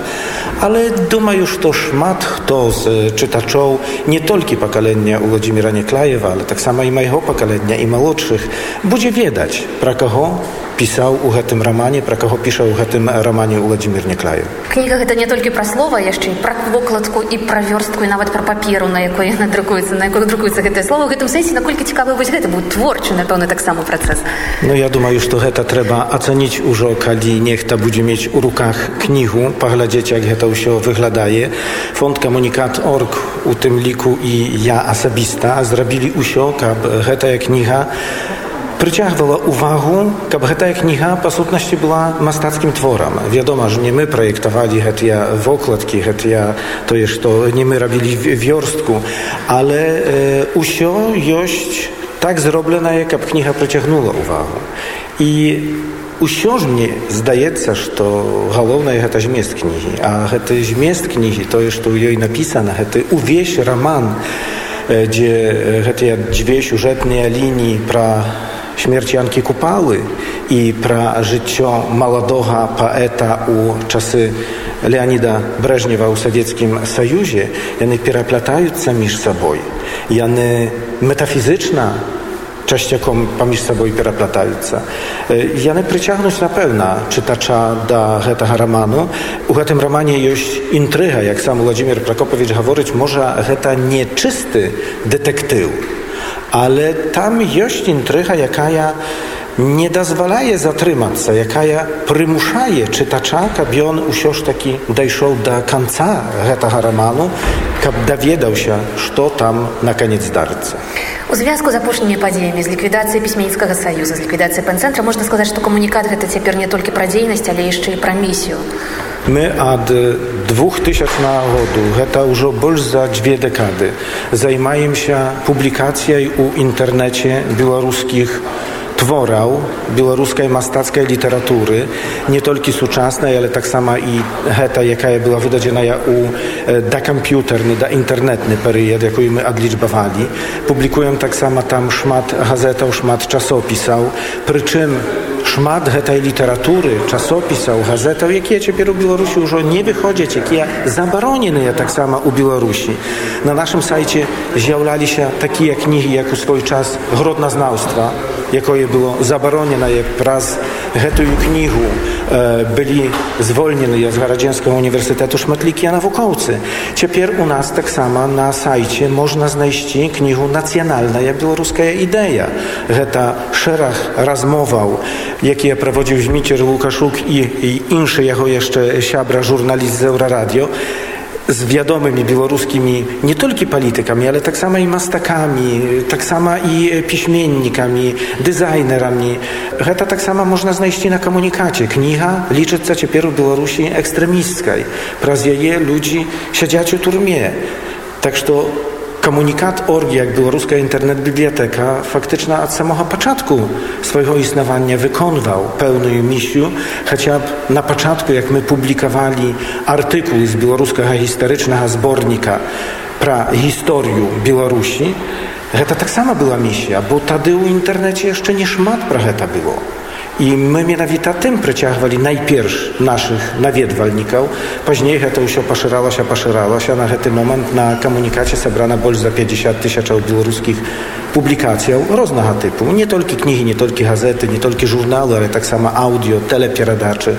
Але 0.60 0.90
думаю, 1.10 1.46
што 1.46 1.72
шмат 1.72 2.24
хто 2.24 2.70
з 2.70 3.14
чытачоў 3.14 3.78
не 4.06 4.20
толькі 4.20 4.56
пакалення 4.56 5.18
Владзіміра 5.18 5.70
Няклаева, 5.70 6.34
але 6.34 6.42
таксама 6.42 6.87
і 6.88 6.94
майго 6.96 7.20
пакалення 7.20 7.76
і 7.76 7.86
малодшых 7.86 8.48
будзе 8.82 9.12
ведаць 9.12 9.60
пра 9.82 9.92
каго 9.94 10.32
пісаў 10.78 11.18
у 11.26 11.34
гэтым 11.34 11.62
рамане 11.62 12.00
пра 12.06 12.16
каго 12.16 12.38
піша 12.38 12.62
ў 12.62 12.78
гэтым 12.78 13.10
рамане 13.10 13.58
Владзімир 13.58 14.06
Няклаю 14.06 14.46
кніга 14.78 14.98
гэта 15.02 15.14
не 15.18 15.26
толькі 15.26 15.50
пра 15.50 15.64
слова 15.66 15.98
яшчэ 15.98 16.38
пра 16.38 16.54
вокладку 16.70 17.22
і 17.22 17.38
пра 17.50 17.60
вёрстку 17.66 18.04
і 18.06 18.10
нават 18.14 18.30
пра 18.30 18.42
паперу 18.46 18.86
на 18.86 19.00
якой 19.02 19.32
яна 19.34 19.48
друкуецца 19.50 19.98
на 19.98 20.06
якой 20.06 20.26
друкуецца 20.30 20.62
гэтае 20.62 20.84
слова. 20.86 21.08
Гэтым 21.10 21.26
сэнсе 21.26 21.56
наколькі 21.56 21.82
цікавы 21.82 22.14
вось 22.14 22.30
гэта 22.30 22.46
быў 22.46 22.62
творчы 22.70 23.18
напэўна 23.18 23.50
таксама 23.50 23.82
працэс. 23.82 24.22
Ну 24.62 24.78
я 24.78 24.88
думаю 24.88 25.18
што 25.18 25.42
гэта 25.42 25.66
трэба 25.66 26.06
ацаніць 26.14 26.62
ужо 26.62 26.94
калі 26.94 27.40
нехта 27.42 27.76
будзе 27.76 28.06
мець 28.06 28.30
у 28.30 28.40
руках 28.40 28.76
кнігу 29.02 29.50
паглядзець 29.58 30.14
як 30.14 30.22
гэта 30.22 30.46
ўсё 30.46 30.78
выглядае. 30.78 31.50
Фонд 31.98 32.22
камунікат 32.22 32.78
орг 32.86 33.18
у 33.50 33.58
тым 33.58 33.82
ліку 33.82 34.14
і 34.22 34.34
я 34.62 34.78
асабіста 34.86 35.58
зрабілі 35.64 36.14
ўсё 36.14 36.54
каб 36.54 36.86
гэтая 36.86 37.38
кніга 37.42 37.90
прыцягвала 38.78 39.36
ўвагу, 39.42 40.30
каб 40.30 40.46
гэтая 40.46 40.72
кніга 40.78 41.18
па 41.22 41.30
сутнасці 41.34 41.76
была 41.82 42.14
мастацкім 42.22 42.72
творам. 42.72 43.18
Вядома 43.28 43.68
ж, 43.68 43.82
не 43.82 43.92
мы 43.92 44.06
праектавалі 44.06 44.78
гэтыя 44.78 45.34
вокладкі, 45.44 46.00
гэтыя 46.02 46.54
тое, 46.86 47.06
што 47.06 47.50
не 47.50 47.66
мы 47.66 47.78
рабілі 47.78 48.14
вёрстку, 48.38 49.02
але 49.46 49.82
э, 49.82 50.46
ўсё 50.54 51.14
ёсць 51.18 51.90
так 52.18 52.38
зробленае, 52.38 53.04
каб 53.04 53.26
кніга 53.26 53.52
прыцягнула 53.52 54.14
ўвагу. 54.14 54.58
І 55.18 55.30
Усё 56.18 56.58
ж 56.58 56.66
мне 56.66 56.90
здаецца, 57.14 57.78
што 57.78 58.50
галоўнае 58.50 58.98
гэта 58.98 59.22
змест 59.22 59.54
кнігі, 59.54 60.02
а 60.02 60.26
гэты 60.26 60.58
змест 60.66 61.06
кнігі, 61.06 61.46
тое, 61.46 61.70
што 61.70 61.94
ў 61.94 62.10
ёй 62.10 62.16
напісана, 62.18 62.74
гэты 62.74 63.06
увесь 63.14 63.54
раман, 63.62 64.18
дзе 64.90 65.30
гэтыя 65.86 66.18
дзве 66.34 66.58
сюжэтныя 66.58 67.30
лініі 67.30 67.86
пра 67.86 68.26
śmierć 68.78 69.14
Janki 69.14 69.42
Kupały 69.42 70.00
i 70.50 70.74
pra 70.82 71.22
życio 71.22 71.82
młodego 71.90 72.68
poeta 72.78 73.38
u 73.48 73.88
czasy 73.88 74.32
Leonida 74.82 75.40
Breżniewa 75.58 76.10
w 76.10 76.18
Sowieckim 76.18 76.86
Sojuzie, 76.86 77.48
one 77.82 77.98
переплетаются 77.98 78.92
między 78.92 79.16
sobą. 79.16 79.52
One 80.10 80.70
metafizyczna 81.02 81.94
частяком 82.68 83.28
паміж 83.38 83.62
сабой 83.62 83.90
пераплятаюцца. 83.96 84.82
Яны 85.64 85.82
прыцягнуць 85.88 86.36
напэўна 86.36 87.08
чытача 87.08 87.88
да 87.88 88.20
гэтага 88.20 88.56
раману. 88.60 89.08
У 89.48 89.56
гэтым 89.56 89.80
рамане 89.80 90.20
ёсць 90.20 90.60
інтрыга, 90.72 91.24
як 91.24 91.40
сам 91.40 91.64
Владзімир 91.64 92.04
Пракопавіч 92.04 92.52
гаворыць, 92.52 92.92
можа 92.92 93.40
гэта 93.40 93.72
не 93.74 94.04
чысты 94.04 94.68
дэтэктыў, 95.08 95.72
ale 95.72 96.07
tam 97.12 97.42
jest 97.42 97.88
intryga, 97.88 98.34
jaka 98.34 98.68
nie 99.58 99.90
dozwalaje 99.90 100.58
zatrzymać 100.58 101.20
się, 101.20 101.34
jaka 101.34 101.60
przymuszaje 102.06 102.88
czytacza, 102.88 103.48
aby 103.58 103.84
on 103.84 103.98
usio 103.98 104.32
taki 104.46 104.78
dojszł 104.88 105.36
do 105.44 105.50
końca 105.70 106.20
tego 106.60 106.80
romanu, 106.80 107.30
aby 107.88 108.16
dowiedział 108.16 108.56
się, 108.56 108.78
co 109.16 109.30
tam 109.30 109.66
na 109.82 109.94
koniec 109.94 110.22
zdarza. 110.22 110.54
У 111.30 111.36
звязку 111.36 111.70
з 111.70 111.74
апошнімі 111.74 112.16
падзеямі 112.16 112.62
з 112.62 112.68
ліквідацыяй 112.72 113.20
пісьменніцкага 113.20 113.74
саюза 113.76 114.16
з 114.16 114.24
ліквідацыяй 114.24 114.64
панцэнтра 114.64 115.04
можна 115.04 115.28
сказаць 115.28 115.52
што 115.52 115.60
камунікат 115.60 116.08
гэта 116.08 116.24
цяпер 116.24 116.56
не 116.56 116.66
толькі 116.72 116.88
пра 116.96 117.04
дзейнасць 117.04 117.44
але 117.52 117.68
яшчэ 117.68 117.92
і 117.92 118.00
пра 118.00 118.16
місію 118.16 118.56
My 119.28 119.52
od 119.74 119.92
2000 120.48 121.04
году, 121.52 121.82
гэта 121.96 122.24
ўжо 122.24 122.48
больш 122.48 122.80
за 122.80 123.04
дзве 123.12 123.36
дэкады, 123.36 123.92
займаемся 124.32 125.36
публікацыяй 125.44 126.32
у 126.32 126.56
інтэрнэце 126.56 127.44
беларускіх 127.60 128.40
твораў 128.98 129.60
беларускай 129.94 130.48
мастацкай 130.48 131.04
літаратуры 131.06 131.84
не 132.28 132.40
толькі 132.40 132.72
сучаснай 132.72 133.36
але 133.38 133.48
таксама 133.48 133.94
і 134.00 134.24
гэта 134.58 134.82
якая 134.82 135.20
была 135.22 135.38
выдадзеная 135.38 136.00
у 136.08 136.16
да 136.66 136.98
камп'ютарны 136.98 137.78
да 137.78 137.92
інтэрнетны 137.94 138.58
перыяд 138.64 139.06
якую 139.06 139.30
мы 139.38 139.46
адлічбавалі 139.46 140.26
публікуем 140.66 141.16
таксама 141.16 141.62
там 141.62 141.90
шмат 141.94 142.34
газетаў 142.50 142.90
шмат 142.92 143.28
часопісаў 143.28 144.10
прычым 144.50 144.98
шмат 145.58 145.88
гэтай 145.90 146.20
літаратуры 146.22 147.02
часопісаў 147.10 147.80
газетаў 147.82 148.30
якія 148.30 148.62
цяпер 148.62 148.92
у 148.92 148.94
беларусі 148.94 149.42
ўжо 149.42 149.58
не 149.66 149.82
выходзяць 149.82 150.38
якія 150.38 150.68
забароненыя 150.86 151.72
таксама 151.74 152.20
у 152.22 152.30
беларусі 152.30 152.94
на 153.42 153.58
нашым 153.58 153.82
сайце 153.82 154.22
з'яўляліся 154.54 155.26
такія 155.42 155.74
кнігі 155.74 156.14
як 156.14 156.30
у 156.30 156.38
свой 156.38 156.62
час 156.62 156.94
гродназнаўства 157.18 158.12
якое 158.52 158.86
было 158.86 159.16
забароненае 159.20 160.04
праз 160.18 160.56
гэтую 160.94 161.28
кнігу 161.44 161.84
э, 162.30 162.64
былі 162.76 163.10
звольненыя 163.40 164.10
з 164.10 164.18
гарадзенскага 164.18 164.76
універсітэту 164.76 165.38
шматлікія 165.38 165.92
навукоўцы 165.92 166.58
цяпер 166.94 167.36
у 167.38 167.46
нас 167.46 167.70
таксама 167.70 168.26
на 168.26 168.52
сайце 168.52 169.08
можна 169.08 169.48
знайсці 169.48 170.08
кнігу 170.08 170.48
нацыянальная 170.48 171.32
беларуская 171.32 171.92
ідэя 172.00 172.48
гэта 172.88 173.52
шэраг 173.52 173.94
размоваў 174.16 175.00
якія 175.42 175.76
праводзіў 175.76 176.22
зміцер 176.24 176.64
лукашук 176.64 177.20
і, 177.28 177.44
і 177.44 177.70
іншы 177.90 178.24
яго 178.24 178.48
яшчэ 178.48 179.02
сябра 179.02 179.42
журналіст 179.42 180.00
з 180.00 180.08
еўрарадіо 180.08 180.68
z 181.48 181.64
wiadomymi 181.64 182.24
białoruskimi 182.24 183.04
nie 183.22 183.34
tylko 183.34 183.66
politykami, 183.66 184.28
ale 184.28 184.40
tak 184.40 184.56
samo 184.56 184.78
i 184.78 184.86
mastakami, 184.86 185.80
tak 186.08 186.24
samo 186.24 186.50
i 186.56 187.02
piśmiennikami, 187.02 188.14
designerami. 188.40 189.38
To 189.98 190.06
tak 190.06 190.22
samo 190.22 190.44
można 190.44 190.72
znaleźć 190.72 191.04
na 191.04 191.18
komunikacie. 191.18 191.86
Kniha 191.86 192.44
liczy 192.50 192.78
się 192.78 193.06
dopiero 193.06 193.30
w 193.30 193.36
Białorusi 193.36 193.86
ekstremistskiej. 193.86 194.84
Praz 195.20 195.46
jej 195.46 195.80
ludzi 195.80 196.26
siedziać 196.52 196.92
w 196.92 197.00
turmie. 197.00 197.50
Tak, 198.20 198.36
że 198.36 198.46
Komunikat 199.28 199.90
org, 199.90 200.12
jak 200.12 200.36
białoruska 200.36 200.76
internet-biblioteka, 200.76 202.02
faktyczna 202.02 202.62
od 202.62 202.72
samego 202.72 203.04
początku 203.04 203.68
swojego 204.02 204.36
istnienia 204.36 204.96
wykonywał 204.98 205.64
pełną 205.78 206.22
misję, 206.22 206.70
chociaż 207.10 207.42
na 207.70 207.82
początku, 207.82 208.32
jak 208.32 208.50
my 208.50 208.62
publikowali 208.62 209.54
artykuł 209.86 210.46
z 210.46 210.56
białoruskiego 210.56 211.12
historycznego 211.12 211.88
zbornika 211.88 212.58
pra 213.20 213.46
historię 213.52 214.26
Białorusi, 214.44 215.14
to 215.88 215.94
tak 215.94 216.10
samo 216.10 216.34
była 216.34 216.56
misja, 216.56 217.02
bo 217.02 217.18
wtedy 217.18 217.56
w 217.56 217.66
internecie 217.66 218.28
jeszcze 218.28 218.54
nie 218.54 218.66
szmat 218.66 219.00
pra 219.00 219.32
to 219.32 219.48
było. 219.48 219.74
I 220.40 220.56
my 220.56 220.84
mianowita 220.84 221.34
tym 221.34 221.58
preciachwali 221.58 222.18
najpierw 222.18 223.00
naszych 223.00 223.54
nawiedwalnikał, 223.60 224.48
później 224.86 225.20
to 225.34 225.40
już 225.40 225.58
opaszerało 225.58 226.10
się, 226.10 226.22
opaszerało 226.22 226.80
się, 226.80 226.96
na 226.96 227.08
ten 227.08 227.32
moment 227.32 227.74
na 227.74 227.96
komunikacie 227.96 228.56
sebrana 228.56 228.96
bolj 228.96 229.16
za 229.16 229.30
50 229.30 229.80
tysięcy 229.80 230.12
białoruskich 230.28 230.76
publikacji 231.34 231.94
różnego 232.10 232.54
typu, 232.54 232.92
nie 232.92 233.06
tylko 233.06 233.36
knihy, 233.36 233.64
nie 233.64 233.74
tylko 233.74 234.04
gazety, 234.04 234.48
nie 234.48 234.58
tylko 234.58 234.86
żurnały, 234.86 235.36
ale 235.36 235.48
tak 235.48 235.66
samo 235.66 235.94
audio, 235.94 236.40
telepieradaczy. 236.40 237.36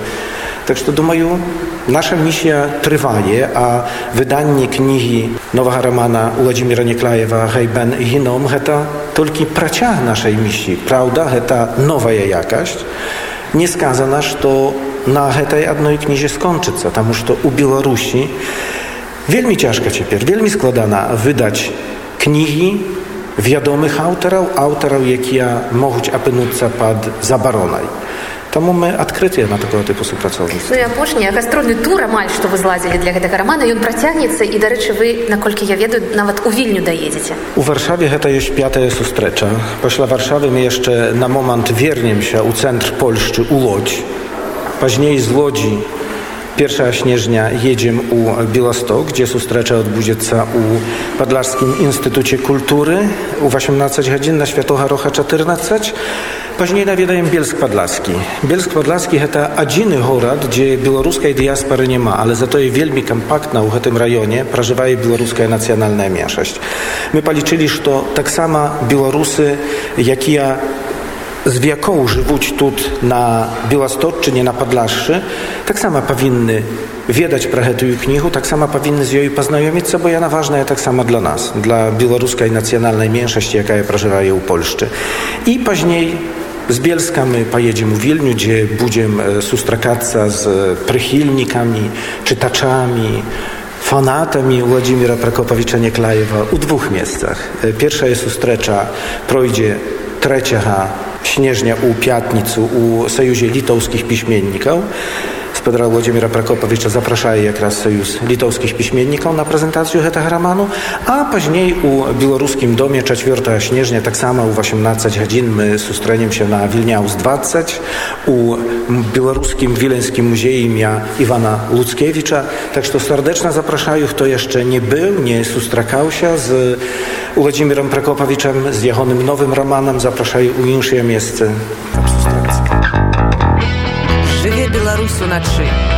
Tak 0.67 0.77
że 0.77 0.91
думаю, 0.91 1.39
nasza 1.87 2.15
misja 2.15 2.67
trwaje, 2.81 3.49
a 3.55 3.83
wydanie 4.13 4.67
kniги 4.67 5.29
nowego 5.53 5.81
romana 5.81 6.31
Władimira 6.43 6.83
Nieklajewa 6.83 7.47
Hejben 7.47 8.01
i 8.01 8.05
Hinom 8.05 8.47
to 8.63 8.85
tylko 9.13 9.45
praciach 9.45 10.05
naszej 10.05 10.37
misji. 10.37 10.75
Prawda, 10.75 11.25
to 11.47 11.67
nowa 11.81 12.11
jakaś. 12.11 12.77
Nie 13.53 13.67
skazana, 13.67 14.21
że 14.21 14.35
na 15.07 15.33
tej 15.33 15.63
jednej 15.63 15.97
knizie 15.97 16.29
skończy 16.29 16.71
się, 16.71 16.83
потому 16.83 17.13
что 17.13 17.35
u 17.43 17.51
Białorusi 17.51 18.27
wielmi 19.29 19.57
ciężko 19.57 19.91
ciepер, 19.91 20.25
wielmi 20.25 20.49
składana 20.49 21.07
wydać 21.13 21.71
kniги 22.19 22.77
wiadomych 23.39 24.01
autorów, 24.01 24.47
autorów, 24.55 25.07
jakie 25.07 25.47
mogą 25.71 25.97
apynąć 26.13 26.51
pod 26.79 27.25
zabaronaj. 27.25 27.83
Таму 28.50 28.72
мы 28.72 28.90
адкрытыя 28.90 29.46
на 29.46 29.58
такого 29.58 29.84
тыпу 29.86 30.02
супрацоўніцтва. 30.02 30.74
Ну 30.74 30.80
і 30.80 30.82
апошні 30.82 31.30
гастрольны 31.30 31.76
тур 31.78 32.02
амаль 32.02 32.26
што 32.34 32.50
вы 32.50 32.58
зладзілі 32.58 32.98
для 32.98 33.14
гэтага 33.14 33.38
рамана 33.38 33.62
ён 33.70 33.78
працягнецца 33.78 34.42
і 34.42 34.58
дарэчы 34.58 34.98
вы 34.98 35.30
наколькі 35.30 35.70
я 35.70 35.78
ведаю 35.78 36.02
нават 36.18 36.42
у 36.42 36.50
вільню 36.50 36.82
даедзеце. 36.82 37.38
У 37.54 37.62
варшаве 37.62 38.10
гэта 38.10 38.26
ёсць 38.26 38.50
пятая 38.50 38.90
сустрэча. 38.90 39.54
Пасля 39.82 40.10
варшавы 40.10 40.50
мы 40.50 40.66
яшчэ 40.66 41.14
на 41.14 41.30
момант 41.30 41.70
вернемся 41.70 42.42
ў 42.42 42.50
цэнтр 42.50 42.98
Польшчы 42.98 43.46
у 43.46 43.62
лодзь. 43.62 44.02
Пазней 44.82 45.22
з 45.22 45.30
лодзі 45.30 45.78
1 46.59 46.93
śnieżnia 46.93 47.51
jedziemy 47.51 48.01
u 48.01 48.47
Białystok, 48.53 49.05
gdzie 49.05 49.27
sustrecza 49.27 49.75
odbudzie 49.75 50.15
u 50.55 51.17
Podlaskim 51.17 51.79
Instytucie 51.81 52.37
Kultury 52.37 52.97
u 53.41 53.55
18 53.55 54.03
godzin 54.11 54.37
na 54.37 54.45
Światowa 54.45 54.87
Rocha 54.87 55.11
14. 55.11 55.79
Później 56.57 56.85
nawiedajem 56.85 57.29
Bielsk 57.29 57.57
Podlaski. 57.57 58.11
Bielsk 58.43 58.69
Podlaski 58.69 59.19
to 59.19 59.39
jedyny 59.63 59.97
город, 59.97 60.45
gdzie 60.45 60.77
białoruskiej 60.77 61.35
diaspory 61.35 61.87
nie 61.87 61.99
ma, 61.99 62.17
ale 62.17 62.35
za 62.35 62.47
to 62.47 62.59
jest 62.59 62.75
wielmi 62.75 63.03
kompaktna 63.03 63.61
w 63.61 63.79
tym 63.79 63.97
rejonie 63.97 64.45
przeżywaje 64.53 64.97
białoruska 64.97 65.47
nacjonalna 65.47 66.09
mniejszość. 66.09 66.59
My 67.13 67.21
policzyli, 67.21 67.69
że 67.69 67.79
tak 68.15 68.31
samo 68.31 68.69
Białorusy, 68.89 69.57
jak 69.97 70.29
i 70.29 70.31
ja 70.31 70.57
z 71.46 71.64
jaką 71.64 72.08
żywóć 72.08 72.52
tut 72.52 73.02
na 73.02 73.48
Białostocczynie, 73.68 74.44
na 74.44 74.52
Padlaszczy, 74.52 75.20
tak 75.66 75.78
samo 75.78 76.02
powinny 76.02 76.62
wiedać 77.08 77.46
prachetu 77.46 77.86
i 77.86 77.96
knihu, 77.96 78.30
tak 78.30 78.46
samo 78.46 78.68
powinny 78.68 79.04
z 79.04 79.12
jej 79.12 79.30
poznajomić, 79.30 79.84
bo 80.02 80.08
ona 80.16 80.28
ważna 80.28 80.56
jest 80.56 80.68
tak 80.68 80.80
samo 80.80 81.04
dla 81.04 81.20
nas, 81.20 81.52
dla 81.56 81.92
białoruskiej 81.92 82.50
nacjonalnej 82.50 83.10
mniejszości, 83.10 83.56
jaka 83.56 83.76
ja 83.76 83.84
przeżywaje 83.84 84.34
u 84.34 84.40
Polszczy. 84.40 84.88
I 85.46 85.58
później 85.58 86.16
z 86.68 86.80
Bielska 86.80 87.26
my 87.26 87.44
pojedziemy 87.44 87.94
w 87.94 87.98
Wilniu, 87.98 88.34
gdzie 88.34 88.66
będziemy 88.80 89.24
e, 89.24 89.42
sustrakatsa 89.42 90.28
z 90.28 90.46
e, 90.46 90.76
prychilnikami, 90.86 91.90
czytaczami, 92.24 93.22
fanatami 93.82 94.62
Władimira 94.62 95.16
Prokopowicza 95.16 95.78
Nieklajewa 95.78 96.36
u 96.52 96.58
dwóch 96.58 96.90
miejscach. 96.90 97.48
E, 97.64 97.72
pierwsza 97.72 98.06
jest 98.06 98.26
ustrecza, 98.26 98.86
projdzie 99.28 99.76
3 100.20 100.56
śnieżnia 101.30 101.76
u 101.90 101.94
Piatnicu 101.94 102.64
u 102.64 103.08
Sojuzie 103.08 103.46
Litowskich 103.46 104.06
Piśmienników. 104.06 104.80
Pedra 105.60 105.88
Włodzimira 105.88 106.28
Prakopowicza 106.28 106.88
zapraszaje 106.88 107.44
jak 107.44 107.60
raz 107.60 107.78
Sojusz 107.78 108.22
Litowskich 108.28 108.76
Piśmienników 108.76 109.36
na 109.36 109.44
prezentację 109.44 110.00
tego 110.10 110.28
romanu, 110.28 110.68
a 111.06 111.24
później 111.24 111.74
u 111.82 112.14
Białoruskim 112.20 112.76
Domie 112.76 113.02
4 113.02 113.60
śnieżnia, 113.60 114.00
tak 114.00 114.16
samo 114.16 114.44
u 114.44 114.60
18 114.60 115.20
godzin 115.20 115.50
my 115.50 115.78
sustreniem 115.78 116.32
się 116.32 116.48
na 116.48 116.68
Wilniaus 116.68 117.16
20, 117.16 117.58
u 118.26 118.56
Białoruskim 119.14 119.74
Wileńskim 119.74 120.28
Muzeum 120.28 120.78
ja 120.78 121.00
Iwana 121.20 121.58
Luckiewicza. 121.72 122.42
Tak 122.74 122.84
że 122.84 123.00
serdecznie 123.00 123.52
zapraszają, 123.52 124.06
kto 124.06 124.26
jeszcze 124.26 124.64
nie 124.64 124.80
był, 124.80 125.22
nie 125.22 125.44
sustrakał 125.44 126.10
się 126.10 126.38
z 126.38 126.80
Włodzimirem 127.35 127.89
Prakopowiczem, 127.89 128.73
z 128.73 128.83
jego 128.83 129.05
nowym 129.05 129.53
romanem, 129.53 129.99
zapraszają 129.99 130.51
u 130.63 130.65
insze 130.65 131.03
miejsce. 131.03 131.51
Жыве 134.43 134.69
беларус 134.69 135.21
уначы. 135.21 135.88